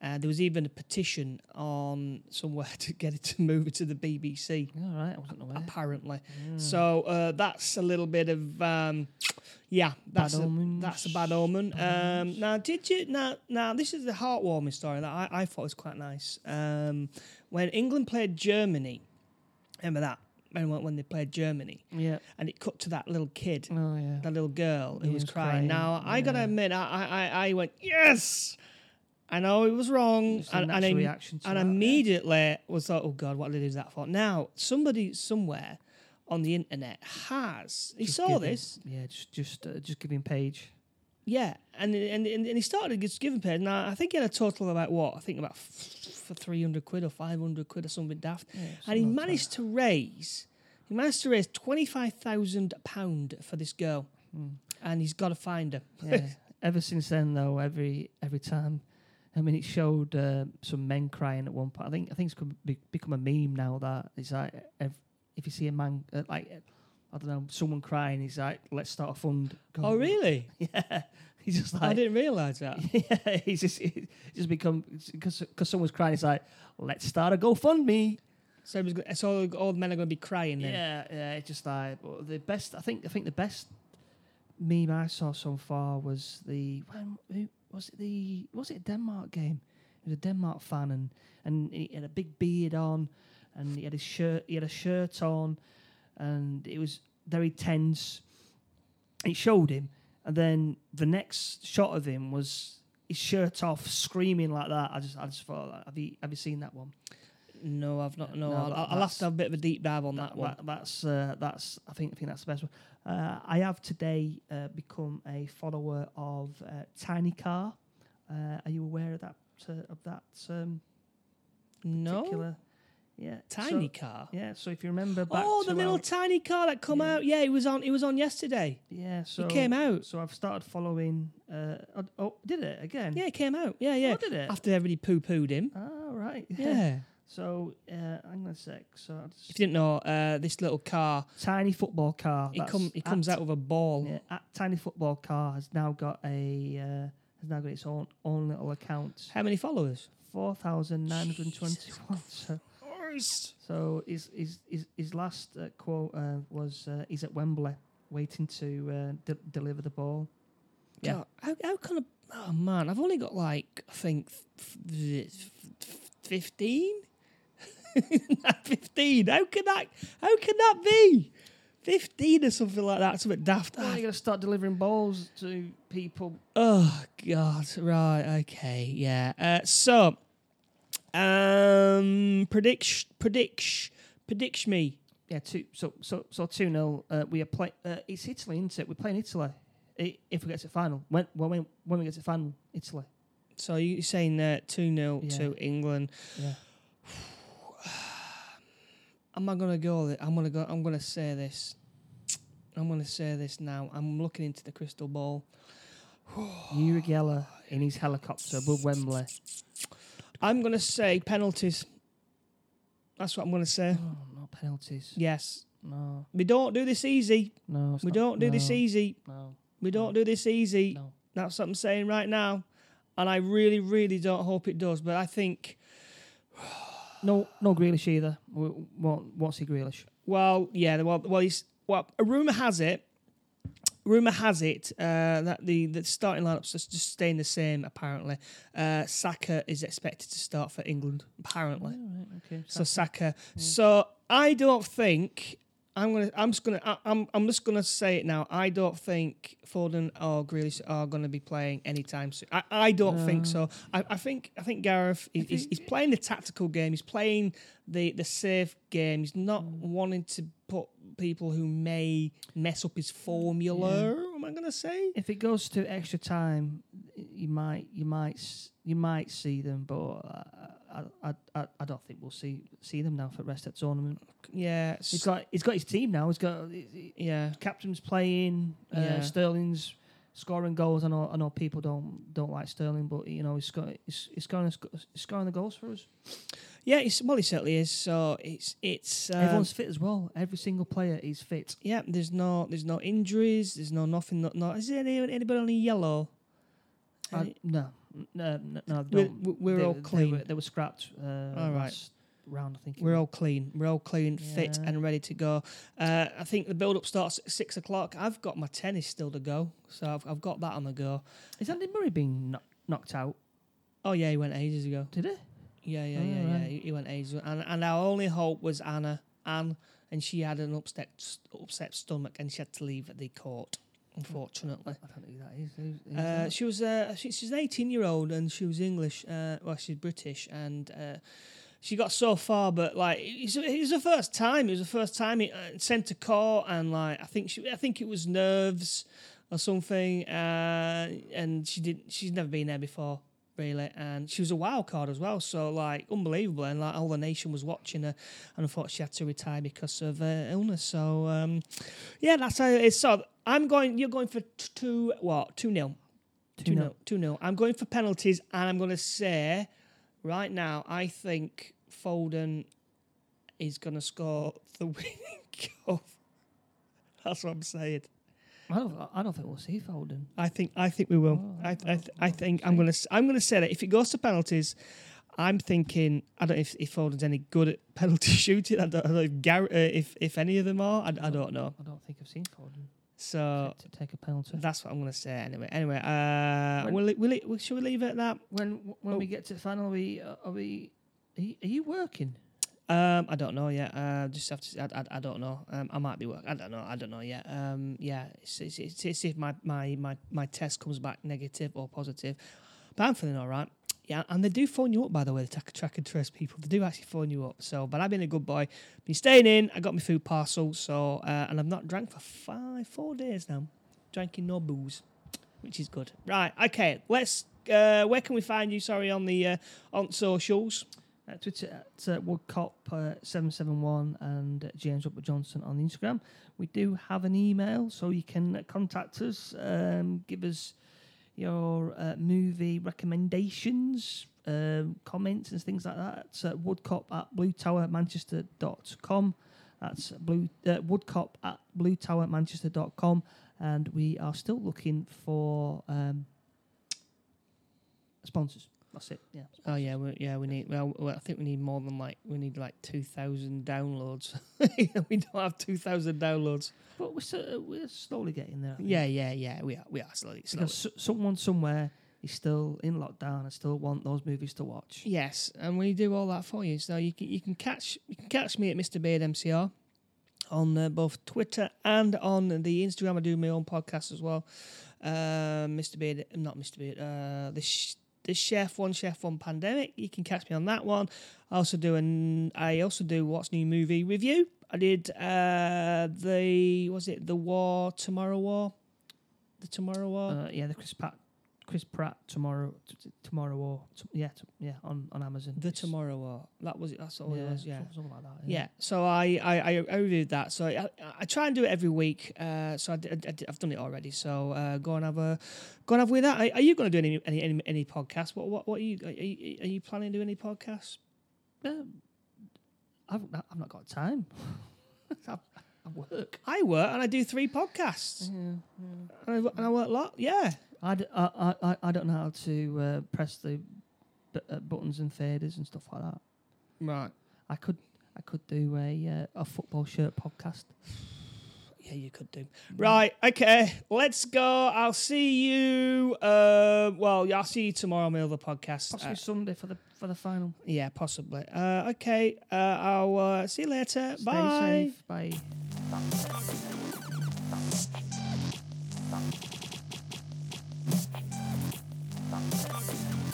[0.00, 3.84] Uh, there was even a petition on somewhere to get it to move it to
[3.84, 4.68] the BBC.
[4.80, 5.56] All right, I wasn't aware.
[5.58, 6.60] Apparently, Mm.
[6.60, 9.08] so uh, that's a little bit of um,
[9.70, 9.94] yeah.
[10.12, 10.82] That's Bad a, omens.
[10.82, 11.70] that's a bad omen.
[11.70, 13.38] Bad Um, now, did you now?
[13.48, 16.38] Now, this is the heartwarming story that I, I thought was quite nice.
[16.44, 17.08] Um,
[17.50, 19.02] when England played Germany,
[19.82, 20.20] remember that
[20.64, 22.18] when when they played Germany, yeah.
[22.38, 24.20] and it cut to that little kid, Oh yeah.
[24.22, 25.50] that little girl who was, was crying.
[25.50, 28.56] crying, Now, I gotta admit, I, I I- I went yes.
[29.30, 31.60] I know it was wrong, It's and, and, I, and that, yeah.
[31.60, 35.78] immediately was like, "Oh God, what did I do that for?" Now, somebody somewhere
[36.28, 36.98] on the internet
[37.28, 40.70] has he Just saw him- this, Yeah, just just uh, just give him page.
[41.28, 43.60] Yeah, and and and, and he started giving pairs.
[43.60, 46.34] Now, I think he had a total of about what I think about f- for
[46.34, 48.46] three hundred quid or five hundred quid or something daft,
[48.86, 50.46] and he managed to raise
[50.88, 54.48] he managed to raise twenty five thousand pound for this girl, Hmm.
[54.82, 55.82] and he's got to find her.
[56.02, 56.26] Yeah.
[56.62, 58.80] Ever since then, though, every every time,
[59.36, 61.88] I mean, it showed uh, some men crying at one point.
[61.88, 62.56] I think I think it's could
[62.90, 63.78] become a meme now.
[63.78, 64.92] That it's like if,
[65.36, 66.50] if you see a man uh, like
[67.12, 69.56] I don't know someone crying, he's like, let's start a fund.
[69.72, 70.46] Go- Oh, really?
[70.58, 71.02] Yeah.
[71.38, 72.78] He's just like, I didn't realise that.
[72.92, 73.36] yeah.
[73.38, 76.12] He's just he's just become because because someone's crying.
[76.12, 76.42] He's like,
[76.76, 78.18] let's start a GoFundMe.
[78.64, 80.74] So, was, so all, men are going to be crying then.
[80.74, 81.32] Yeah, yeah.
[81.34, 82.74] It's just like but the best.
[82.74, 83.68] I think I think the best
[84.60, 88.80] meme I saw so far was the when who was it the was it a
[88.80, 89.60] Denmark game?
[90.02, 91.10] He was a Denmark fan and
[91.46, 93.08] and he had a big beard on
[93.54, 95.58] and he had his shirt he had a shirt on
[96.18, 98.20] and it was very tense.
[99.24, 99.88] It showed him
[100.28, 104.90] and then the next shot of him was his shirt off, screaming like that.
[104.92, 106.92] I just I just thought, have you have you seen that one?
[107.64, 108.36] No, I've not.
[108.36, 110.30] No, No, I'll, I'll have to have a bit of a deep dive on that,
[110.30, 110.54] that, one.
[110.58, 113.16] that- that's uh, that's I think I think that's the best one.
[113.16, 117.72] Uh, I have today uh, become a follower of uh, Tiny Car.
[118.30, 119.34] Uh, are you aware of that
[119.66, 120.82] uh, of that um,
[121.84, 122.56] no, particular?
[123.20, 124.28] Yeah, tiny So, car.
[124.32, 127.00] yeah, so if you remember back Oh, to the little our- tiny car that come
[127.00, 127.14] Yeah.
[127.16, 127.24] out.
[127.24, 127.82] Yeah, it was on.
[127.82, 128.78] It was on yesterday.
[128.90, 130.04] yeah, so He came out.
[130.04, 131.32] So I've started following.
[131.52, 133.14] Uh, oh, oh, did it again?
[133.16, 133.74] Yeah, it came out.
[133.80, 134.14] Yeah, yeah.
[134.14, 134.48] Oh, did it?
[134.48, 135.72] After everybody poo pooed him.
[135.74, 136.46] Oh, right.
[136.56, 137.00] Yeah.
[137.26, 138.84] So uh, hang on a sec.
[138.94, 142.50] So If you didn't know, uh, this little car, tiny football car.
[142.54, 144.06] it come it comes out with a ball.
[144.08, 147.08] Yeah, Tiny Football Car has now got a uh,
[147.42, 149.28] has now got its own own little account.
[149.34, 150.08] How many followers?
[150.32, 152.18] Four thousand nine hundred twenty-one.
[152.28, 152.60] So,
[153.20, 157.74] so his his his, his last uh, quote uh, was uh, he's at Wembley
[158.10, 160.28] waiting to uh, de- deliver the ball.
[161.00, 161.12] Yeah.
[161.12, 162.02] God, how, how can I?
[162.34, 164.28] Oh man, I've only got like I think
[166.22, 166.94] fifteen.
[168.64, 169.26] fifteen.
[169.26, 169.86] How can that?
[170.20, 171.32] How can that be?
[171.82, 173.20] Fifteen or something like that.
[173.20, 173.76] Something daft.
[173.78, 176.34] Oh, you're gonna start delivering balls to people.
[176.54, 177.66] Oh God!
[177.78, 178.40] Right.
[178.40, 178.92] Okay.
[178.94, 179.32] Yeah.
[179.38, 180.16] Uh, so,
[181.18, 183.90] um, predict, predict,
[184.26, 184.98] predict me.
[185.28, 185.64] Yeah, two.
[185.72, 187.72] So so so two 0 uh, We are play.
[187.84, 188.88] Uh, it's Italy, isn't it?
[188.88, 189.50] We're playing Italy.
[190.00, 193.04] I- If we get to final, when when when we get to final, Italy.
[193.56, 195.38] So you're saying uh, two 0 Yeah.
[195.38, 196.12] to England.
[196.38, 196.54] Yeah.
[199.36, 200.16] Am I gonna go?
[200.20, 200.64] I'm gonna go.
[200.68, 201.74] I'm gonna say this.
[202.76, 203.90] I'm gonna say this now.
[203.92, 205.44] I'm looking into the crystal ball.
[206.74, 209.26] Uri Geller in his helicopter above Wembley.
[210.40, 211.84] I'm gonna say penalties.
[213.18, 213.96] That's what I'm gonna say.
[214.00, 215.12] Oh, no penalties.
[215.16, 215.64] Yes.
[215.82, 217.52] No, We don't do this easy.
[217.68, 217.98] no.
[218.02, 219.16] We not- don't do this easy.
[219.26, 220.94] No, We don't do this easy.
[220.94, 221.12] no.
[221.34, 222.64] That's what I'm saying right now.
[223.16, 225.00] And I really, really don't hope it does.
[225.00, 225.78] But I think,
[227.22, 228.38] No, no Grealish either.
[228.52, 230.04] Won't, won't Grealish.
[230.26, 233.04] well, yeah, well, well, he's, well, a rumor has it.
[234.08, 237.84] Rumor has it uh, that the, the starting lineup's are just staying the same.
[237.84, 238.38] Apparently,
[238.74, 241.24] uh, Saka is expected to start for England.
[241.38, 241.94] Apparently,
[242.38, 242.64] okay.
[242.66, 243.34] so Saka.
[243.56, 245.58] So I don't think
[245.98, 246.30] I'm gonna.
[246.36, 246.80] I'm just gonna.
[246.84, 247.26] I, I'm.
[247.34, 248.46] I'm just gonna say it now.
[248.50, 252.48] I don't think Foden or Grealish are gonna be playing anytime soon.
[252.52, 253.68] I, I don't think so.
[253.92, 254.52] I, I think.
[254.56, 255.28] I think Gareth.
[255.34, 256.92] Is, he's, he's playing the tactical game.
[256.92, 257.52] He's playing
[257.88, 259.20] the the safe game.
[259.20, 264.14] He's not wanting to put people who may mess up his formula.
[264.34, 265.10] Am I gonna say?
[265.16, 266.82] if it goes to extra time,
[267.16, 268.40] you might you might
[268.84, 270.20] you might see them, but
[270.90, 273.74] I, I, I, I don't think we'll see see them now for the rest of
[273.74, 274.22] the tournament.
[274.52, 274.96] Yeah.
[274.98, 276.28] He's got he's got his team now.
[276.28, 276.68] He's got
[277.16, 277.52] Yeah.
[277.60, 278.74] captain's playing.
[278.96, 279.20] Uh, Yeah.
[279.20, 279.94] Sterling's
[280.34, 281.02] scoring goals.
[281.04, 284.28] I know I know people don't don't like Sterling, but you know he's got he's,
[284.32, 286.06] he's scoring he's scoring the goals for us.
[286.88, 287.00] Yeah.
[287.00, 287.90] It's, well, he certainly is.
[287.90, 289.30] So it's it's.
[289.30, 290.30] Um, Everyone's fit as well.
[290.34, 291.76] Every single player is fit.
[291.82, 293.74] Yeah, there's no there's no injuries.
[293.74, 294.40] There's no nothing.
[294.42, 296.28] No, no is there any, anybody on the yellow?
[297.32, 297.88] I, Any- no,
[298.34, 299.60] no, no, no We're- don't.
[299.60, 300.30] we're they, all they clean.
[300.30, 301.10] were, they were scrapped.
[301.22, 301.26] Uh,
[301.60, 301.92] All right.
[301.92, 302.10] last
[302.46, 302.96] round, I think.
[302.96, 303.70] it we're all clean.
[303.74, 304.88] We're all clean, fit, Yeah.
[304.88, 305.62] and ready to go.
[306.00, 308.14] Uh, I think the build up starts at six o'clock.
[308.18, 311.20] I've got my tennis still to go, so I've, I've got that on the go.
[311.60, 313.36] Is Andy Murray being kno- knocked out?
[314.06, 315.06] Oh yeah, he went ages ago.
[315.10, 315.34] Did he?
[315.88, 316.52] Yeah, yeah, yeah, yeah.
[316.52, 316.70] right.
[316.70, 317.40] He, he went ago.
[317.44, 319.76] and and our only hope was Anna, Anne,
[320.10, 321.08] and she had an upset
[321.54, 323.78] upset stomach, and she had to leave the court.
[324.16, 324.96] Unfortunately.
[325.02, 326.00] I don't know who that is.
[326.10, 326.52] Uh, that?
[326.52, 329.24] she was uh, she, she's an 18 year old and she was English.
[329.24, 331.18] Uh, well, she's British and uh,
[331.80, 334.68] she got so far, but like it was, it was the first time.
[334.68, 337.70] It was the first time it uh, sent to court, and like I think she,
[337.70, 339.04] I think it was nerves
[339.50, 340.28] or something.
[340.28, 342.02] Uh, and she did.
[342.08, 343.20] She's never been there before.
[343.58, 347.08] Really, and she was a wild card as well, so like unbelievable, and like all
[347.08, 348.14] the nation was watching her,
[348.56, 350.82] and I thought she had to retire because of uh, illness.
[350.84, 351.62] So um,
[352.20, 353.00] yeah, that's how it is.
[353.00, 353.98] So I'm going.
[353.98, 355.56] You're going for t- two what?
[355.56, 355.96] Two nil.
[356.64, 356.94] Two nil.
[357.04, 357.36] Two nil.
[357.40, 359.68] I'm going for penalties, and I'm going to say
[360.22, 360.84] right now.
[360.86, 362.64] I think Foden
[363.58, 365.18] is going to score the winning
[365.84, 366.02] goal.
[367.24, 368.02] That's what I'm saying.
[368.70, 368.94] I don't.
[369.14, 370.24] I don't think we'll see Foden.
[370.36, 370.72] I think.
[370.76, 371.40] I think we will.
[371.42, 371.70] Oh, I.
[371.70, 373.08] I, th- I think I'm going to.
[373.10, 374.74] I'm going to say that if it goes to penalties.
[375.40, 378.80] I'm thinking I don't know if, if Foden's any good at penalty shooting.
[378.80, 379.66] I don't, I don't know if, uh,
[379.98, 381.02] if if any of them are.
[381.04, 381.72] I, I don't know.
[381.78, 384.50] I don't think I've seen Foden So to, take a penalty.
[384.58, 385.68] that's what I'm going to say anyway.
[385.70, 388.38] Anyway, uh, will it, will it, should we leave it at that?
[388.50, 389.18] When when Oh.
[389.18, 390.90] we get to the final, are we uh, are we?
[391.38, 392.34] Are you, are you working?
[392.90, 393.94] Um, I don't know yet.
[393.94, 394.82] Uh, just have to.
[394.82, 395.60] I, I, I don't know.
[395.70, 396.44] Um, I might be work.
[396.46, 396.82] I don't know.
[396.86, 397.44] I don't know yet.
[397.46, 401.72] Um, yeah, it's, it's, it's, it's if my, my, my, my test comes back negative
[401.74, 402.36] or positive,
[402.96, 403.68] but I'm feeling all right.
[404.06, 405.42] Yeah, and they do phone you up by the way.
[405.42, 407.56] The track, track and trace people, they do actually phone you up.
[407.58, 408.66] So, but I've been a good boy.
[409.04, 409.70] Been staying in.
[409.74, 410.72] I got my food parcel.
[410.72, 413.64] So, uh, and I've not drank for five, four days now.
[414.12, 415.02] Drinking no booze,
[415.60, 416.10] which is good.
[416.26, 416.52] Right.
[416.64, 417.02] Okay.
[417.08, 417.44] Let's.
[417.70, 418.80] Uh, where can we find you?
[418.80, 419.56] Sorry, on the uh,
[419.92, 420.86] on socials.
[421.28, 426.20] Uh, Twitter at uh, Woodcop uh, and James Upper Johnson on Instagram.
[426.56, 430.72] We do have an email, so you can contact us, um, give us
[431.36, 436.26] your uh, movie recommendations, um, comments, and things like that.
[436.42, 439.34] Uh, Woodcop at BlueTowerManchester.com.
[439.82, 443.22] That's blue uh, Woodcop at BlueTowerManchester.com,
[443.60, 446.24] and we are still looking for um,
[448.24, 448.68] sponsors.
[448.98, 449.20] That's it.
[449.32, 449.42] Yeah.
[449.64, 450.36] Oh yeah, we, yeah.
[450.38, 450.68] We need.
[450.68, 454.38] Well, well, I think we need more than like we need like two thousand downloads.
[455.08, 456.72] we don't have two thousand downloads.
[456.98, 458.76] But we're, so, we're slowly getting there.
[458.80, 459.62] Yeah, yeah, yeah.
[459.62, 459.84] We are.
[459.88, 460.42] We are slowly.
[460.46, 460.66] slowly.
[460.66, 461.92] Because someone somewhere
[462.22, 465.02] is still in lockdown and still want those movies to watch.
[465.04, 466.80] Yes, and we do all that for you.
[466.80, 469.70] So you can you can catch you can catch me at Mr Beard MCR
[470.50, 473.16] on uh, both Twitter and on the Instagram.
[473.16, 474.44] I do my own podcast as well.
[475.02, 476.98] Uh, Mr Beard, not Mr Beard.
[476.98, 477.94] Uh, the sh-
[478.28, 479.94] the chef one chef one pandemic.
[479.96, 481.08] You can catch me on that one.
[481.50, 484.46] I also do an I also do what's new movie review.
[484.70, 488.74] I did uh, the was it the War Tomorrow War,
[489.60, 490.30] the Tomorrow War.
[490.32, 491.14] Uh, yeah, the Chris Pratt,
[491.68, 495.52] Chris Pratt tomorrow, t- t- tomorrow or t- yeah, t- yeah, on, on Amazon.
[495.58, 496.48] the It's- Tomorrow War.
[496.62, 496.98] That was it.
[496.98, 497.66] That's all yeah, it was.
[497.66, 497.78] Yeah.
[497.94, 498.30] something- like that.
[498.46, 500.50] Yeah, so I, I, I, I reviewed that.
[500.50, 500.88] So I,
[501.20, 502.32] I try and do it every week.
[502.40, 504.10] Uh, so I, I, have done it already.
[504.10, 505.38] So uh, go and have a
[505.84, 506.40] go and have with that.
[506.40, 508.34] Are, are you going to do any any any, any podcasts?
[508.34, 510.96] What what what are you are you, are you planning to do any podcasts?
[511.66, 512.00] Um,
[513.10, 514.24] I've, I've not got time.
[515.28, 515.38] I've,
[515.94, 516.38] work.
[516.46, 518.28] I work and I do three podcasts.
[518.28, 518.62] And,
[519.26, 520.14] I, and I work a lot.
[520.16, 520.52] Yeah.
[520.82, 523.58] I, d- I, I, I- I don't know how to uh, press the
[524.32, 526.20] b- uh, buttons and faders and stuff like that.
[526.80, 527.10] Right.
[527.50, 527.76] I could
[528.16, 530.64] I could do a uh, a football shirt podcast.
[531.80, 532.44] Yeah, you could do.
[532.76, 533.14] Right.
[533.24, 533.72] Okay.
[533.88, 534.42] Let's go.
[534.74, 536.16] I'll see you.
[536.20, 538.90] Uh, well, yeah, I'll see you tomorrow on my other podcast.
[538.90, 540.52] Possibly Uh, Sunday for the for the final.
[540.66, 541.46] yeah, possibly.
[541.50, 542.36] Uh, okay.
[542.52, 544.16] Uh, I'll uh, see you later.
[544.18, 544.92] Stay Bye.
[544.92, 545.06] safe.
[545.08, 545.32] Bye.
[552.36, 553.27] った。